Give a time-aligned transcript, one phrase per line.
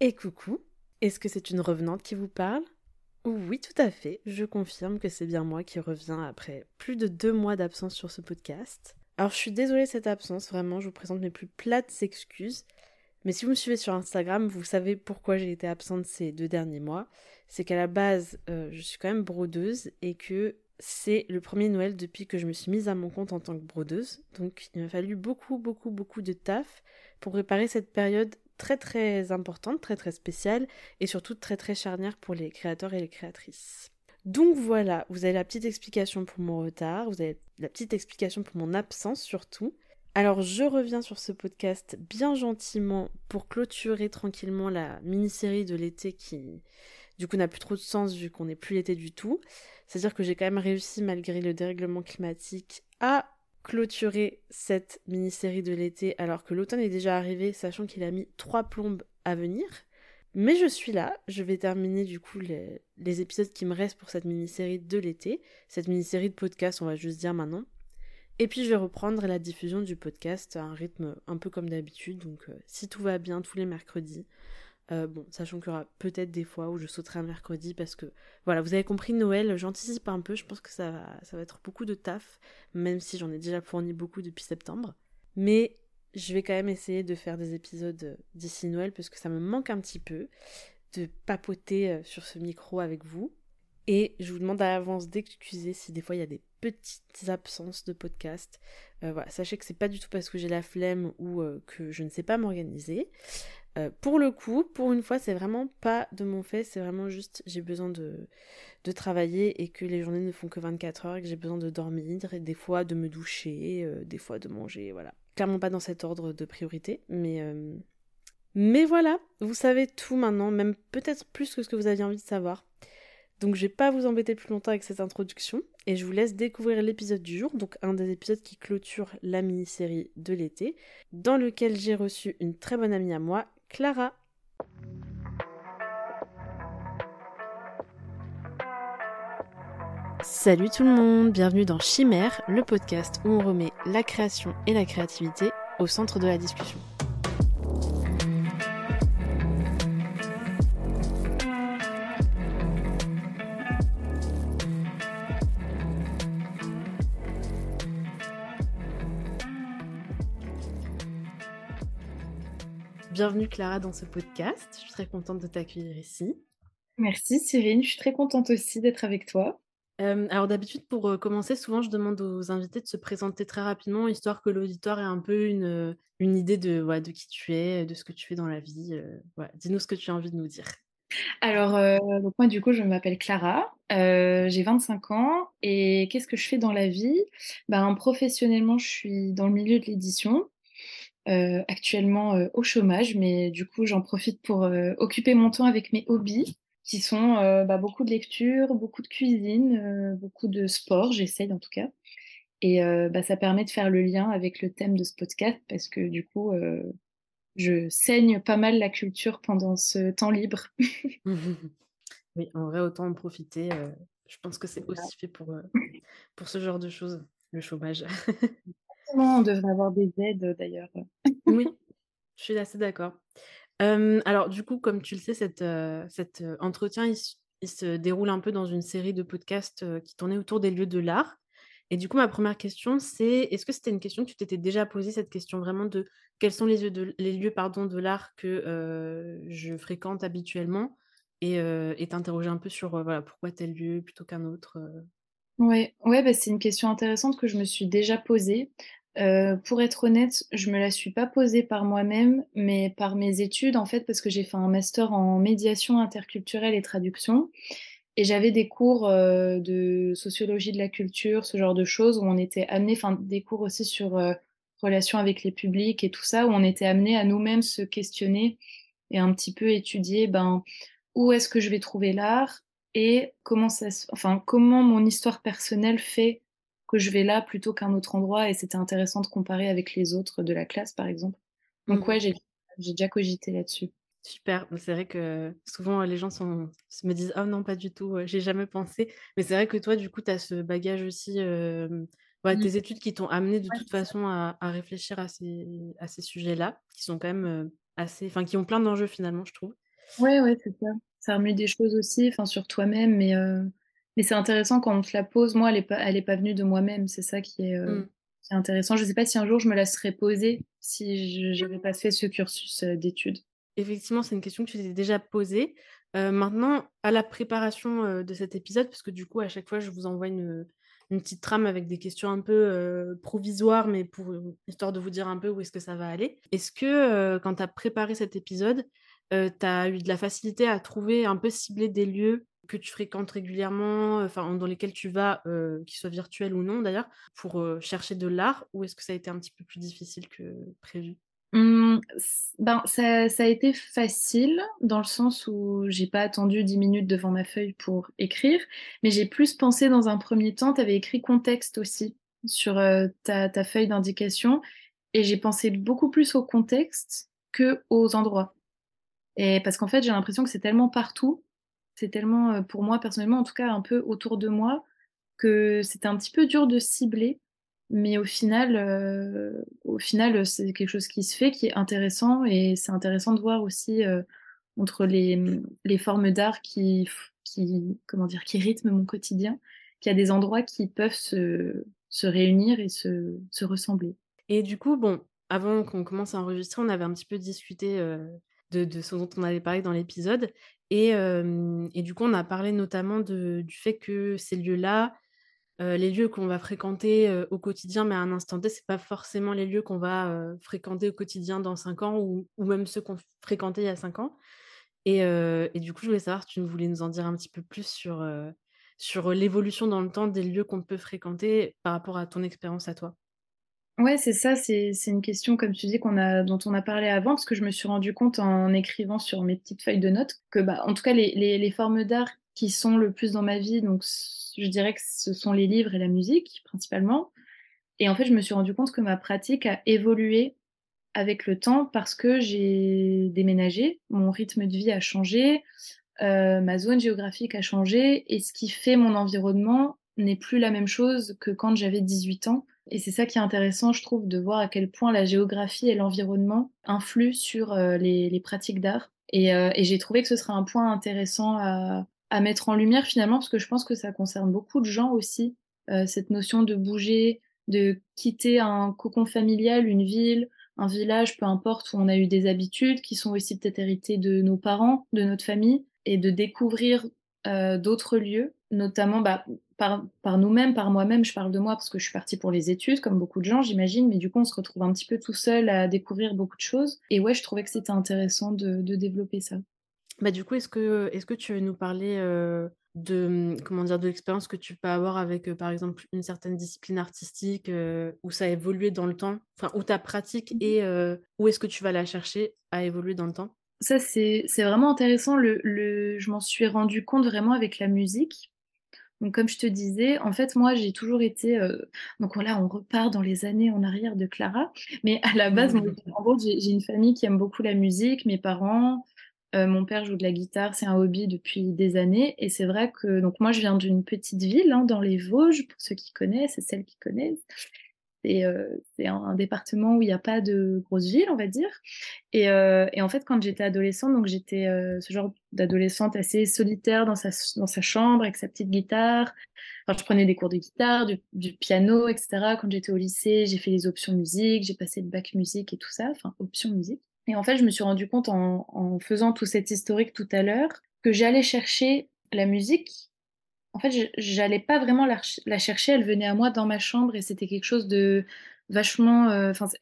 [0.00, 0.60] Et coucou,
[1.00, 2.62] est-ce que c'est une revenante qui vous parle?
[3.24, 7.08] Oui, tout à fait, je confirme que c'est bien moi qui reviens après plus de
[7.08, 8.94] deux mois d'absence sur ce podcast.
[9.16, 12.64] Alors je suis désolée de cette absence, vraiment, je vous présente mes plus plates excuses.
[13.24, 16.46] Mais si vous me suivez sur Instagram, vous savez pourquoi j'ai été absente ces deux
[16.46, 17.08] derniers mois.
[17.48, 21.68] C'est qu'à la base, euh, je suis quand même brodeuse et que c'est le premier
[21.68, 24.22] Noël depuis que je me suis mise à mon compte en tant que brodeuse.
[24.38, 26.84] Donc il m'a fallu beaucoup, beaucoup, beaucoup de taf
[27.18, 30.66] pour préparer cette période très très importante, très très spéciale
[31.00, 33.90] et surtout très très charnière pour les créateurs et les créatrices.
[34.24, 38.42] Donc voilà, vous avez la petite explication pour mon retard, vous avez la petite explication
[38.42, 39.74] pour mon absence surtout.
[40.14, 46.12] Alors je reviens sur ce podcast bien gentiment pour clôturer tranquillement la mini-série de l'été
[46.12, 46.60] qui
[47.18, 49.40] du coup n'a plus trop de sens vu qu'on n'est plus l'été du tout.
[49.86, 53.37] C'est-à-dire que j'ai quand même réussi malgré le dérèglement climatique à
[53.68, 58.26] clôturer cette mini-série de l'été alors que l'automne est déjà arrivé, sachant qu'il a mis
[58.38, 59.66] trois plombes à venir.
[60.34, 64.08] Mais je suis là, je vais terminer du coup les, épisodes qui me restent pour
[64.08, 67.64] cette mini-série de l'été, cette mini-série de podcast, on va juste dire maintenant.
[68.38, 71.68] Et puis je vais reprendre la diffusion du podcast à un rythme un peu comme
[71.68, 74.24] d'habitude, donc euh, si tout va bien tous les mercredis,
[74.90, 77.94] euh, bon, sachant qu'il y aura peut-être des fois où je sauterai un mercredi parce
[77.94, 78.12] que,
[78.44, 81.42] voilà, vous avez compris, Noël, j'anticipe un peu, je pense que ça va, ça va
[81.42, 82.40] être beaucoup de taf,
[82.74, 84.94] même si j'en ai déjà fourni beaucoup depuis septembre.
[85.36, 85.76] Mais
[86.14, 89.40] je vais quand même essayer de faire des épisodes d'ici Noël parce que ça me
[89.40, 90.28] manque un petit peu
[90.94, 93.32] de papoter euh, sur ce micro avec vous.
[93.86, 97.28] Et je vous demande à l'avance d'excuser si des fois il y a des petites
[97.28, 98.60] absences de podcast.
[99.02, 102.02] voilà, sachez que c'est pas du tout parce que j'ai la flemme ou que je
[102.02, 103.08] ne sais pas m'organiser.
[103.78, 107.08] Euh, pour le coup, pour une fois, c'est vraiment pas de mon fait, c'est vraiment
[107.08, 108.26] juste j'ai besoin de,
[108.84, 111.58] de travailler et que les journées ne font que 24 heures et que j'ai besoin
[111.58, 115.14] de dormir des fois de me doucher, euh, des fois de manger, voilà.
[115.36, 117.76] Clairement pas dans cet ordre de priorité, mais euh,
[118.54, 122.16] mais voilà, vous savez tout maintenant, même peut-être plus que ce que vous aviez envie
[122.16, 122.64] de savoir.
[123.40, 126.34] Donc je vais pas vous embêter plus longtemps avec cette introduction et je vous laisse
[126.34, 130.74] découvrir l'épisode du jour, donc un des épisodes qui clôture la mini-série de l'été,
[131.12, 134.12] dans lequel j'ai reçu une très bonne amie à moi Clara.
[140.20, 144.74] Salut tout le monde, bienvenue dans Chimère, le podcast où on remet la création et
[144.74, 146.78] la créativité au centre de la discussion.
[163.18, 164.68] Bienvenue Clara dans ce podcast.
[164.74, 166.36] Je suis très contente de t'accueillir ici.
[166.98, 169.60] Merci Cyrine, je suis très contente aussi d'être avec toi.
[170.00, 173.60] Euh, alors d'habitude, pour euh, commencer, souvent je demande aux invités de se présenter très
[173.60, 177.54] rapidement, histoire que l'auditoire ait un peu une, euh, une idée de, de qui tu
[177.54, 179.02] es, de ce que tu fais dans la vie.
[179.56, 180.68] Dis-nous ce que tu as envie de nous dire.
[181.40, 181.72] Alors,
[182.38, 186.72] moi du coup, je m'appelle Clara, j'ai 25 ans et qu'est-ce que je fais dans
[186.72, 187.20] la vie?
[187.68, 190.48] Ben, Professionnellement, je suis dans le milieu de l'édition.
[191.28, 195.66] Euh, actuellement euh, au chômage, mais du coup j'en profite pour euh, occuper mon temps
[195.66, 197.34] avec mes hobbies, qui sont
[197.66, 201.90] bah, beaucoup de lecture, beaucoup de cuisine, beaucoup de sport, j'essaye en tout cas.
[202.62, 202.80] Et
[203.10, 206.08] bah, ça permet de faire le lien avec le thème de ce podcast, parce que
[206.08, 206.50] du coup
[207.56, 210.68] je saigne pas mal la culture pendant ce temps libre.
[212.36, 213.68] oui, en vrai, autant en profiter.
[214.26, 215.54] je pense que c'est aussi fait pour,
[216.36, 217.22] pour ce genre de choses,
[217.52, 218.06] le chômage.
[219.14, 220.88] on devrait avoir des aides d'ailleurs.
[221.46, 221.66] oui,
[222.36, 223.12] je suis assez d'accord.
[223.78, 228.66] alors du coup, comme tu le sais, cet entretien, il, se déroule un peu dans
[228.66, 231.36] une série de podcasts qui tournaient autour des lieux de l'art.
[231.90, 234.58] Et du coup, ma première question, c'est est-ce que c'était une question que tu t'étais
[234.58, 236.06] déjà posée, cette question vraiment de
[236.38, 240.96] quels sont les lieux de, les lieux, pardon, de l'art que je fréquente habituellement?
[241.40, 244.78] Et t'interroger un peu sur voilà, pourquoi tel lieu plutôt qu'un autre
[245.58, 248.70] Ouais, ouais bah, c'est une question intéressante que je me suis déjà posée.
[249.16, 253.40] Euh, pour être honnête, je me la suis pas posée par moi-même, mais par mes
[253.40, 257.50] études, en fait, parce que j'ai fait un master en médiation interculturelle et traduction.
[258.16, 262.22] Et j'avais des cours euh, de sociologie de la culture, ce genre de choses, où
[262.22, 264.34] on était amené, enfin, des cours aussi sur euh,
[264.82, 268.58] relations avec les publics et tout ça, où on était amené à nous-mêmes se questionner
[269.10, 270.62] et un petit peu étudier, ben,
[271.14, 272.62] où est-ce que je vais trouver l'art
[272.94, 276.42] et comment ça, enfin, comment mon histoire personnelle fait
[276.88, 280.14] que je vais là plutôt qu'un autre endroit et c'était intéressant de comparer avec les
[280.14, 281.38] autres de la classe par exemple.
[281.86, 282.08] Donc mmh.
[282.08, 282.34] ouais, j'ai,
[282.78, 283.90] déjà cogité là-dessus.
[284.22, 286.70] Super, c'est vrai que souvent les gens sont,
[287.04, 289.12] me disent oh non pas du tout, j'ai jamais pensé.
[289.36, 292.06] Mais c'est vrai que toi du coup tu as ce bagage aussi, mmh.
[292.44, 295.68] tes études qui t'ont amené de toute façon à, réfléchir à ces,
[295.98, 299.52] à ces sujets-là, qui sont quand même assez, enfin qui ont plein d'enjeux finalement je
[299.52, 299.74] trouve.
[300.18, 300.86] Ouais, ouais, c'est ça.
[301.20, 303.34] Ça remue des choses aussi, enfin, sur toi-même, mais
[304.18, 305.54] mais c'est intéressant quand on te la pose.
[305.54, 307.78] Moi, elle est pas elle est pas venue de moi-même, c'est ça qui est,
[308.42, 308.96] qui est intéressant.
[308.96, 311.92] Je sais pas si un jour je me la serais posée si je j'avais pas
[311.92, 313.38] fait ce cursus, heu, d'études.
[313.76, 315.76] Effectivement, c'est une question que tu t'es déjà posée.
[316.16, 319.78] Heu, maintenant, à la préparation, de cet épisode, parce que du coup, à chaque fois,
[319.78, 320.66] je vous envoie une,
[321.10, 324.34] une petite trame avec des questions un peu, provisoires, mais pour,
[324.66, 326.40] histoire de vous dire un peu où est-ce que ça va aller.
[326.50, 328.84] Est-ce que, quand tu as préparé cet épisode,
[329.32, 332.76] heu, tu as eu de la facilité à trouver, un peu cibler des lieux que
[332.76, 337.08] tu fréquentes régulièrement, enfin, dans lesquels tu vas, heu, qu'ils soient virtuels ou non d'ailleurs,
[337.34, 338.66] pour, heu, chercher de l'art?
[338.74, 341.16] Ou est-ce que ça a été un petit peu plus difficile que prévu?
[341.52, 342.00] Mmh,
[342.58, 347.30] ben, ça a été facile dans le sens où j'ai pas attendu 10 minutes devant
[347.30, 348.60] ma feuille pour écrire,
[349.02, 353.14] mais j'ai plus pensé dans un premier temps tu avais écrit contexte aussi sur, heu,
[353.24, 354.60] ta ta feuille d'indication
[355.14, 358.54] et j'ai pensé beaucoup plus au contexte qu'aux endroits
[359.64, 361.42] parce qu'en fait, j'ai l'impression que c'est tellement partout,
[361.94, 364.84] c'est tellement, heu, pour moi personnellement en tout cas un peu autour de moi,
[365.38, 367.40] que c'était un petit peu dur de cibler,
[367.90, 372.44] mais au final, heu, au final, c'est quelque chose qui se fait, qui est intéressant
[372.44, 374.24] et c'est intéressant de voir aussi, heu,
[374.78, 375.62] entre les,
[375.98, 377.08] formes d'art qui
[378.06, 378.44] comment dire?
[378.44, 379.58] Qui rythment mon quotidien,
[380.00, 381.84] qu'il y a des endroits qui peuvent se
[382.26, 384.16] réunir et se se ressembler.
[384.48, 387.98] Et du coup, bon, avant qu'on commence à enregistrer, on avait un petit peu discuté,
[388.70, 390.52] de ce dont on avait parlé dans l'épisode
[390.90, 395.14] et et du coup, on a parlé notamment du fait que ces lieux-là,
[395.80, 398.86] heu, les lieux qu'on va fréquenter, heu, au quotidien, mais à un instant T, c'est
[398.86, 403.00] pas forcément les lieux qu'on va, fréquenter au quotidien dans 5 ans ou même ceux
[403.00, 404.36] qu'on fréquentait il y a 5 ans
[405.04, 407.62] et du coup, je voulais savoir si tu voulais nous en dire un petit peu
[407.62, 408.26] plus sur,
[408.98, 412.88] sur, l'évolution dans le temps des lieux qu'on peut fréquenter par rapport à ton expérience
[412.88, 413.14] à toi?
[413.98, 416.82] Ouais, c'est ça, c'est c'est une question, comme tu dis, qu'on a dont on a
[416.82, 419.98] parlé avant, parce que je me suis rendu compte en écrivant sur mes petites feuilles
[419.98, 423.10] de notes que, bah, en tout cas, les les les formes d'art qui sont le
[423.12, 424.04] plus dans ma vie, donc
[424.56, 427.32] je dirais que ce sont les livres et la musique, principalement.
[428.00, 430.56] Et en fait, je me suis rendu compte que ma pratique a évolué
[431.14, 435.64] avec le temps parce que j'ai déménagé, mon rythme de vie a changé,
[436.22, 440.70] heu, ma zone géographique a changé et ce qui fait mon environnement n'est plus la
[440.72, 444.26] même chose que quand j'avais 18 ans et c'est ça qui est intéressant, je trouve,
[444.28, 449.10] de voir à quel point la géographie et l'environnement influent sur, heu, les pratiques d'art.
[449.32, 453.04] Et heu et j'ai trouvé que ce serait un point intéressant à mettre en lumière
[453.06, 455.56] finalement, parce que je pense que ça concerne beaucoup de gens aussi,
[455.90, 460.48] heu, cette notion de bouger, de quitter un cocon familial, une ville,
[460.78, 464.16] un village, peu importe, où on a eu des habitudes qui sont aussi peut-être héritées
[464.18, 467.06] de nos parents, de notre famille et de découvrir,
[467.46, 469.44] heu, d'autres lieux, notamment, bah,
[469.76, 471.24] par par nous-mêmes, par moi-même.
[471.24, 473.44] Je parle de moi parce que je suis partie pour les études comme beaucoup de
[473.46, 476.34] gens, j'imagine, mais du coup, on se retrouve un petit peu tout seul à découvrir
[476.34, 479.56] beaucoup de choses et ouais, je trouvais que c'était intéressant de de développer ça.
[480.20, 483.98] Bah, du coup, est-ce que est-ce que tu veux nous parler, heu, de, comment dire?
[484.00, 487.70] De l'expérience que tu peux avoir avec, heu, par exemple, une certaine discipline artistique,
[488.22, 489.38] où ça a évolué dans le temps?
[489.56, 490.82] Enfin, où ta pratique Mmh et
[491.38, 493.54] où est-ce que tu vas la chercher à évoluer dans le temps?
[493.80, 495.36] Ça, c'est vraiment intéressant.
[495.36, 498.50] Le le je m'en suis rendu compte vraiment avec la musique.
[499.20, 501.90] Donc comme je te disais, en fait, moi, j'ai toujours été, heu
[502.20, 504.72] donc là, on repart dans les années en arrière de Clara,
[505.04, 508.26] mais à la base, moi, en gros, j'ai une famille qui aime beaucoup la musique,
[508.26, 509.06] mes parents,
[509.56, 512.66] heu, mon père joue de la guitare, c'est un hobby depuis des années et c'est
[512.66, 515.94] vrai que donc moi, je viens d'une petite ville, hein, dans les Vosges, pour ceux
[515.96, 517.44] qui connaissent et celles qui connaissent.
[518.24, 521.68] C'est un un département où il y a pas de grosses villes, on va dire
[522.32, 526.46] et heu et en fait, quand j'étais adolescente, donc j'étais, heu, ce genre d'adolescente assez
[526.46, 529.32] solitaire dans sa dans sa chambre avec sa petite guitare.
[529.88, 532.56] Enfin, je prenais des cours de guitare, du piano et cetera.
[532.56, 535.76] Quand j'étais au lycée, j'ai fait les options musique, j'ai passé le bac musique et
[535.78, 538.98] tout ça, enfin options musique et en fait, je me suis rendu compte en en
[539.00, 540.70] faisant tout cet historique tout à l'heure,
[541.02, 542.90] que j'allais chercher la musique
[543.72, 547.22] en fait, j'allais pas vraiment la chercher, elle venait à moi dans ma chambre et
[547.22, 548.24] c'était quelque chose de
[548.70, 549.78] vachement, c'est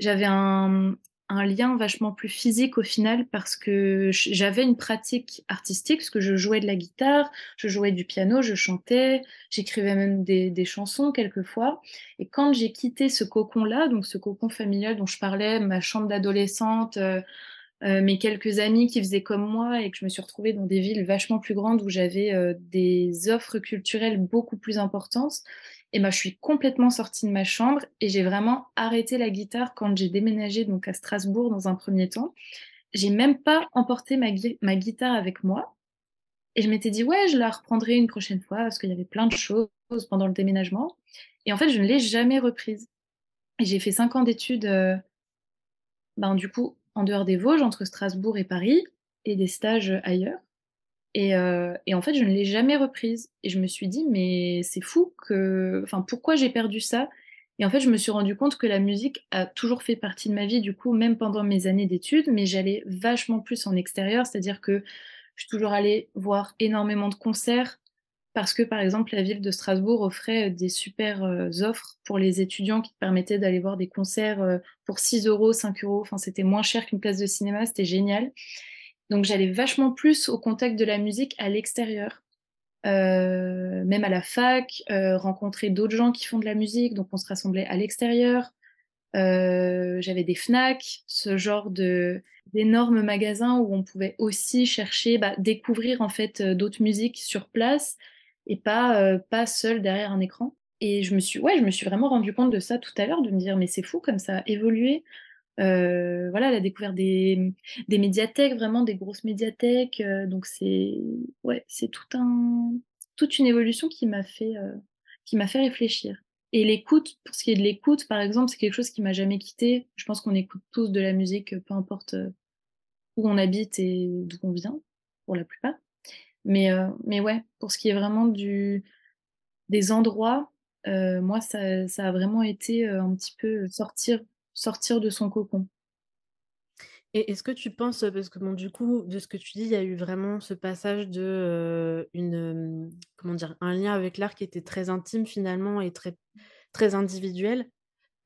[0.00, 0.96] j'avais un,
[1.28, 6.34] lien vachement plus physique au final parce que j'avais une pratique artistique, parce que je
[6.36, 11.82] jouais de la guitare, je jouais du piano, je chantais, j'écrivais même des chansons quelquefois.
[12.18, 16.08] Et quand j'ai quitté ce cocon-là, donc ce cocon familial dont je parlais, ma chambre
[16.08, 17.22] d'adolescente, heu
[17.84, 20.66] heu, mes quelques amis qui faisaient comme moi et que je me suis retrouvée dans
[20.66, 25.38] des villes vachement plus grandes où j'avais, heu, des offres culturelles beaucoup plus importantes.
[25.92, 29.74] Et ben, je suis complètement sortie de ma chambre et j'ai vraiment arrêté la guitare
[29.74, 32.34] quand j'ai déménagé donc à Strasbourg dans un premier temps.
[32.94, 34.28] J'ai même pas emporté ma
[34.62, 35.74] ma guitare avec moi.
[36.56, 39.04] Et je m'étais dit: «Ouais, je la reprendrai une prochaine fois» parce qu'il y avait
[39.04, 39.68] plein de choses
[40.10, 40.96] pendant le déménagement.
[41.46, 42.88] Et en fait, je ne l'ai jamais reprise.
[43.60, 44.96] J'ai fait 5 ans d'études, heu,
[46.16, 48.84] ben, du coup, en dehors des Vosges, entre Strasbourg et Paris
[49.24, 50.38] et des stages ailleurs.
[51.14, 53.30] Et, euh, et en fait, je ne l'ai jamais reprise.
[53.42, 57.08] Et je me suis dit, mais c'est fou que, enfin, pourquoi j'ai perdu ça?
[57.58, 60.30] Et en fait, je me suis rendu compte que la musique a toujours fait partie
[60.30, 63.76] de ma vie, du coup, même pendant mes années d'études, mais j'allais vachement plus en
[63.76, 64.82] extérieur, c'est-à-dire que
[65.36, 67.78] je suis toujours allée voir énormément de concerts
[68.40, 72.40] parce que, par exemple, la ville de Strasbourg offrait des super euh, offres pour les
[72.40, 74.56] étudiants qui permettaient d'aller voir des concerts euh,
[74.86, 76.00] pour 6 euros, 5 euros.
[76.00, 78.32] Enfin, c'était moins cher qu'une place de cinéma, c'était génial.
[79.10, 82.22] Donc j'allais vachement plus au contact de la musique à l'extérieur.
[82.86, 87.08] Euh, même à la fac, euh, rencontrer d'autres gens qui font de la musique, donc
[87.12, 88.54] on se rassemblait à l'extérieur.
[89.16, 92.22] Euh, j'avais des FNAC, ce genre de
[92.54, 97.96] d'énormes magasins où on pouvait aussi chercher, bah, découvrir en fait d'autres musiques sur place
[98.50, 100.54] et pas pas seul derrière un écran.
[100.80, 103.06] Et je me suis ouais, je me suis vraiment rendu compte de ça tout à
[103.06, 105.04] l'heure, de me dire mais c'est fou comme ça a évolué.
[105.60, 107.52] Euh, voilà, elle a découvert des,
[107.88, 110.00] des médiathèques, vraiment des grosses médiathèques.
[110.00, 110.98] Euh, donc c'est
[111.42, 112.72] ouais, c'est tout un,
[113.16, 114.72] toute une évolution qui m'a fait, euh,
[115.26, 116.22] qui m'a fait réfléchir.
[116.52, 119.12] Et l'écoute, pour ce qui est de l'écoute, par exemple, c'est quelque chose qui m'a
[119.12, 119.88] jamais quitté.
[119.96, 122.16] Je pense qu'on écoute tous de la musique, peu importe
[123.16, 124.80] où on habite et d'où on vient,
[125.26, 125.74] pour la plupart.
[126.44, 126.70] Mais,
[127.04, 128.84] mais ouais, pour ce qui est vraiment du,
[129.68, 130.50] des endroits,
[130.86, 134.20] moi, ça, ça a vraiment été un petit peu sortir
[134.54, 135.68] sortir de son cocon.
[137.12, 139.62] Et est-ce que tu penses, parce que bon, du coup, de ce que tu dis,
[139.62, 144.34] il y a eu vraiment ce passage de une, comment dire, un lien avec l'art
[144.34, 146.16] qui était très intime finalement et très,
[146.72, 147.68] très individuel.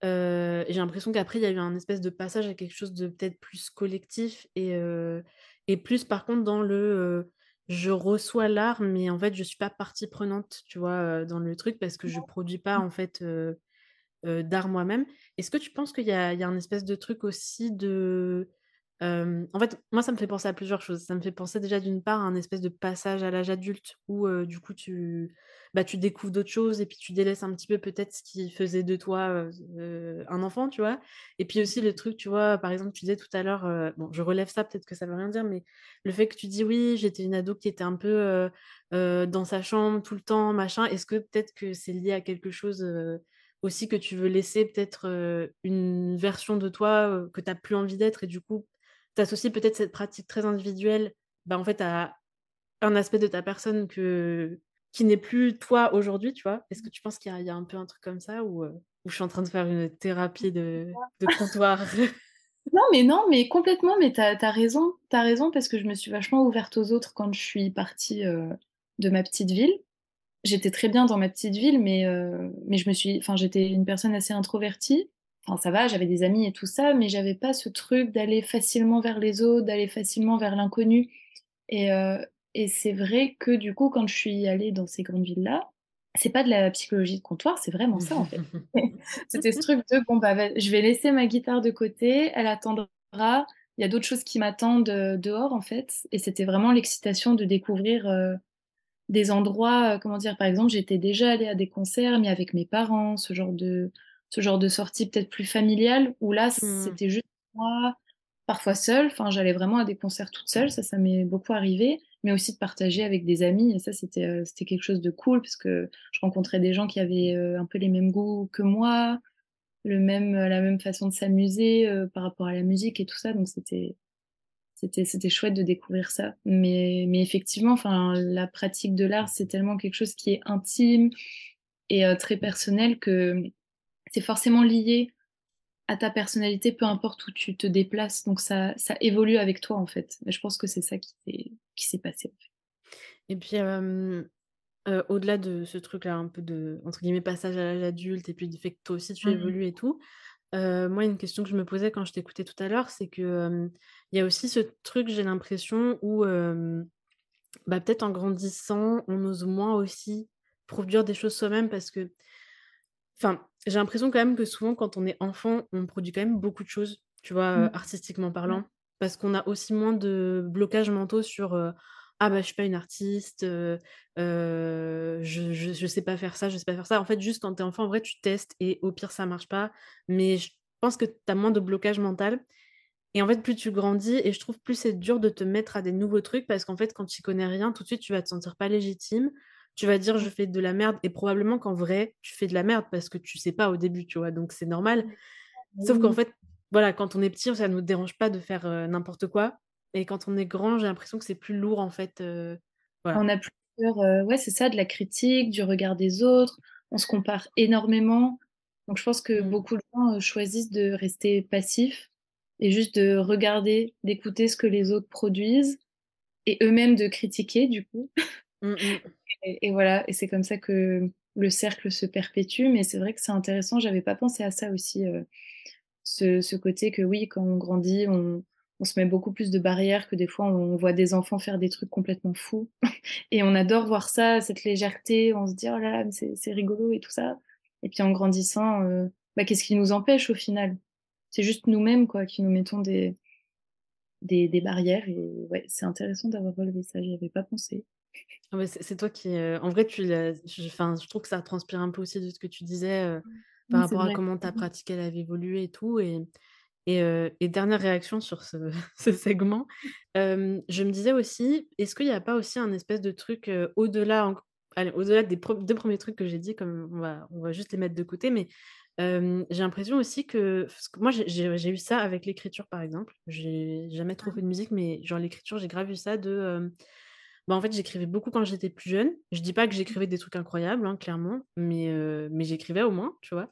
[0.02, 3.08] j'ai l'impression qu'après, il y a eu un espèce de passage à quelque chose de
[3.08, 4.74] peut-être plus collectif et,
[5.66, 7.32] et plus par contre dans le
[7.68, 11.56] je reçois l'art, mais en fait, je suis pas partie prenante, tu vois, dans le
[11.56, 13.24] truc parce que je produis pas en fait
[14.22, 15.06] d'art moi-même.
[15.38, 18.50] Est-ce que tu penses qu'il y, a un espèce de truc aussi de...
[19.00, 21.02] en fait, moi, ça me fait penser à plusieurs choses.
[21.04, 23.96] Ça me fait penser déjà d'une part à un espèce de passage à l'âge adulte
[24.08, 25.34] où du coup tu,
[25.74, 28.50] bah, tu découvres d'autres choses et puis tu délaisses un petit peu peut-être ce qui
[28.50, 29.46] faisait de toi
[30.28, 31.00] un enfant, tu vois.
[31.38, 34.10] Et puis aussi le truc, tu vois, par exemple, tu disais tout à l'heure, bon,
[34.12, 35.64] je relève ça, peut-être que ça veut rien dire, mais
[36.04, 38.48] le fait que tu dis oui, j'étais une ado qui était un peu
[38.90, 42.50] dans sa chambre tout le temps, machin, est-ce que peut-être que c'est lié à quelque
[42.50, 42.86] chose
[43.62, 47.96] aussi que tu veux laisser peut-être une version de toi que tu n'as plus envie
[47.96, 48.66] d'être et du coup,
[49.14, 51.12] tu associes peut-être cette pratique très individuelle
[51.46, 52.16] bah, en fait, à
[52.80, 54.60] un aspect de ta personne que,
[54.92, 56.64] qui n'est plus toi aujourd'hui, tu vois?
[56.70, 58.64] Est-ce que tu penses qu'il y, a un peu un truc comme ça ou,
[59.04, 60.92] je suis en train de faire une thérapie de,
[61.38, 61.80] comptoir?
[62.72, 65.84] Non, mais non, mais complètement, mais tu as, raison, tu as raison parce que je
[65.84, 69.78] me suis vachement ouverte aux autres quand je suis partie de ma petite ville.
[70.44, 73.66] J'étais très bien dans ma petite ville, mais, euh, mais je me suis, enfin, j'étais
[73.68, 75.10] une personne assez introvertie.
[75.46, 78.42] Enfin, ça va, j'avais des amis et tout ça, mais j'avais pas ce truc d'aller
[78.42, 81.10] facilement vers les autres, d'aller facilement vers l'inconnu.
[81.68, 82.18] Et, euh,
[82.54, 85.70] et c'est vrai que du coup, quand je suis allée dans ces grandes villes-là,
[86.16, 88.40] c'est pas de la psychologie de comptoir, c'est vraiment ça en fait.
[89.28, 92.86] C'était ce truc de bon bah je vais laisser ma guitare de côté, elle attendra.
[93.76, 97.34] Il y a d'autres choses qui m'attendent euh, dehors en fait, et c'était vraiment l'excitation
[97.34, 98.06] de découvrir
[99.08, 102.54] des endroits, euh, comment dire, par exemple, j'étais déjà allée à des concerts, mais avec
[102.54, 103.92] mes parents, ce genre de,
[104.34, 106.82] ce genre de sortie peut-être plus familiale, où là, mmh.
[106.82, 107.24] c'était juste
[107.54, 107.96] moi,
[108.46, 112.00] parfois seule, enfin, j'allais vraiment à des concerts toute seule, ça, ça m'est beaucoup arrivé,
[112.24, 115.10] mais aussi de partager avec des amis, et ça, c'était, euh, c'était quelque chose de
[115.10, 118.48] cool, parce que je rencontrais des gens qui avaient euh, un peu les mêmes goûts
[118.52, 119.20] que moi,
[119.84, 123.34] le même, la même façon de s'amuser par rapport à la musique et tout ça,
[123.34, 123.94] donc c'était,
[124.74, 126.34] c'était chouette de découvrir ça.
[126.46, 131.10] Mais, mais effectivement, enfin, la pratique de l'art, c'est tellement quelque chose qui est intime
[131.90, 133.42] et euh, très personnel que
[134.14, 135.10] c'est forcément lié
[135.88, 138.24] à ta personnalité, peu importe où tu te déplaces.
[138.24, 140.18] Donc ça, ça évolue avec toi, en fait.
[140.24, 142.32] Mais je pense que c'est ça qui s'est passé.
[143.28, 144.22] Et puis, euh,
[145.08, 148.46] au-delà de ce truc-là, un peu de, entre guillemets, passage à l'âge adulte, et puis
[148.48, 149.98] du fait que toi aussi tu mmh évolues et tout,
[150.52, 153.68] moi, une question que je me posais quand je t'écoutais tout à l'heure, c'est que
[154.12, 156.24] il y a aussi ce truc, j'ai l'impression, où
[157.66, 160.28] bah, peut-être en grandissant, on ose moins aussi
[160.68, 162.12] produire des choses soi-même parce que,
[163.18, 166.38] enfin, j'ai l'impression quand même que souvent, quand on est enfant, on produit quand même
[166.38, 167.70] beaucoup de choses, tu vois, mmh.
[167.74, 168.64] artistiquement parlant,
[168.98, 171.54] parce qu'on a aussi moins de blocages mentaux sur
[172.20, 173.44] ah bah je suis pas une artiste,
[174.16, 177.00] je, je, sais pas faire ça, je sais pas faire ça.
[177.00, 179.26] En fait, juste quand tu es enfant, en vrai, tu testes et au pire, ça
[179.26, 179.72] marche pas.
[180.08, 182.40] Mais je pense que tu as moins de blocage mental.
[183.14, 185.76] Et en fait, plus tu grandis, et je trouve plus c'est dur de te mettre
[185.76, 188.12] à des nouveaux trucs parce qu'en fait, quand tu connais rien, tout de suite, tu
[188.12, 189.30] vas te sentir pas légitime.
[189.76, 190.98] Tu vas dire, je fais de la merde.
[191.02, 193.76] Et probablement qu'en vrai, tu fais de la merde parce que tu sais pas au
[193.76, 194.30] début, tu vois.
[194.30, 195.06] Donc, c'est normal.
[195.80, 196.32] Sauf qu'en fait,
[196.72, 199.58] voilà, quand on est petit, ça ne nous dérange pas de faire n'importe quoi.
[199.94, 202.22] et quand on est grand, j'ai l'impression que c'est plus lourd en fait,
[203.04, 203.20] voilà.
[203.20, 203.50] On a plus
[203.80, 206.60] heu, ouais, c'est ça, de la critique, du regard des autres.
[206.90, 208.38] On se compare énormément.
[208.88, 209.50] Donc je pense que Mmh.
[209.50, 212.10] beaucoup de gens, heu, choisissent de rester passifs
[212.60, 215.78] et juste de regarder, d'écouter ce que les autres produisent
[216.46, 218.10] et eux-mêmes de critiquer du coup
[218.64, 218.98] Mmh mh.
[219.44, 222.68] et voilà et c'est comme ça que le cercle se perpétue.
[222.68, 225.26] Mais c'est vrai que c'est intéressant, j'avais pas pensé à ça aussi, heu,
[226.04, 228.44] ce côté que oui, quand on grandit, on
[228.84, 231.68] se met beaucoup plus de barrières, que des fois on voit des enfants faire des
[231.70, 232.70] trucs complètement fous
[233.32, 235.34] et on adore voir ça, cette légèreté.
[235.34, 237.38] On se dit: «Oh là là, c'est rigolo et tout ça»
[237.84, 240.76] et puis en grandissant, heu, bah, qu'est-ce qui nous empêche au final?
[241.30, 242.80] C'est juste nous-mêmes quoi, qui nous mettons
[244.22, 247.84] des barrières et ouais, c'est intéressant d'avoir relevé ça, j'y avais pas pensé.
[248.52, 251.22] Ah ouais, c'est c'est toi qui, heu, en vrai, tu l'as je enfin, je trouve
[251.22, 253.40] que ça transpire un peu aussi de ce que tu disais, heu, Mmh.
[253.70, 254.10] par Oui, c'est rapport à vrai.
[254.10, 254.62] comment ta Mmh mh.
[254.62, 256.20] pratique, elle avait évolué et tout et
[257.40, 259.66] et dernière réaction sur ce ce segment,
[260.16, 264.34] je me disais aussi, est-ce qu'il y a pas aussi un espèce de truc, au-delà
[264.76, 267.52] allez, au-delà des pre 2 premiers trucs que j'ai dit, comme on va on va
[267.52, 268.48] juste les mettre de côté, mais
[268.98, 272.82] j'ai l'impression aussi que parce que moi, j'ai j'ai j'ai eu ça avec l'écriture, par
[272.82, 273.14] exemple.
[273.26, 274.34] J'ai jamais trop Mmh.
[274.34, 276.72] fait de musique, mais genre l'écriture, j'ai grave eu ça de,
[277.48, 279.12] bah, en fait, j'écrivais beaucoup quand j'étais plus jeune.
[279.32, 279.94] Je dis pas que Mmh.
[279.94, 281.88] j'écrivais des trucs incroyables, hein, clairement, mais
[282.30, 283.50] mais j'écrivais au moins, tu vois?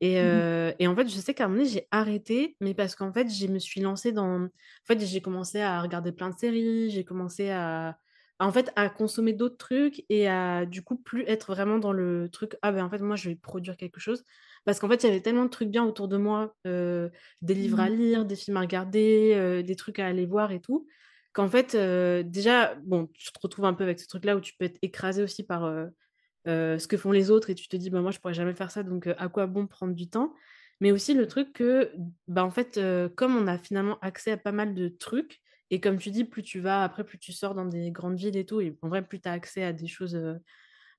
[0.00, 0.44] Et Mmh
[0.78, 3.28] et en fait, je sais qu'à un moment donné, j'ai arrêté, mais parce qu'en fait,
[3.30, 4.48] je me suis lancée dans en
[4.86, 7.98] fait, j'ai commencé à regarder plein de séries, j'ai commencé à
[8.40, 12.28] en fait, à consommer d'autres trucs et à, du coup, plus être vraiment dans le
[12.28, 14.24] truc: «Ah, ben, en fait, moi, je vais produire quelque chose».
[14.64, 17.80] Parce qu'en fait, il y avait tellement de trucs bien autour de moi, des livres
[17.80, 17.90] à Mmh.
[17.90, 20.86] lire, des films à regarder, des trucs à aller voir et tout,
[21.34, 24.54] qu'en fait, heu, déjà, bon, tu te retrouves un peu avec ce truc-là où tu
[24.58, 25.90] peux être écrasé aussi par, heu
[26.48, 28.54] heu, ce que font les autres et tu te dis: «Bah, moi, je pourrais jamais
[28.54, 30.34] faire ça, donc à quoi bon prendre du temps?»
[30.80, 31.92] mais aussi le truc que,
[32.28, 32.80] bah, en fait,
[33.16, 36.42] comme on a finalement accès à pas mal de trucs et comme tu dis, plus
[36.42, 39.06] tu vas après, plus tu sors dans des grandes villes et tout et en vrai,
[39.06, 40.18] plus tu as accès à des choses,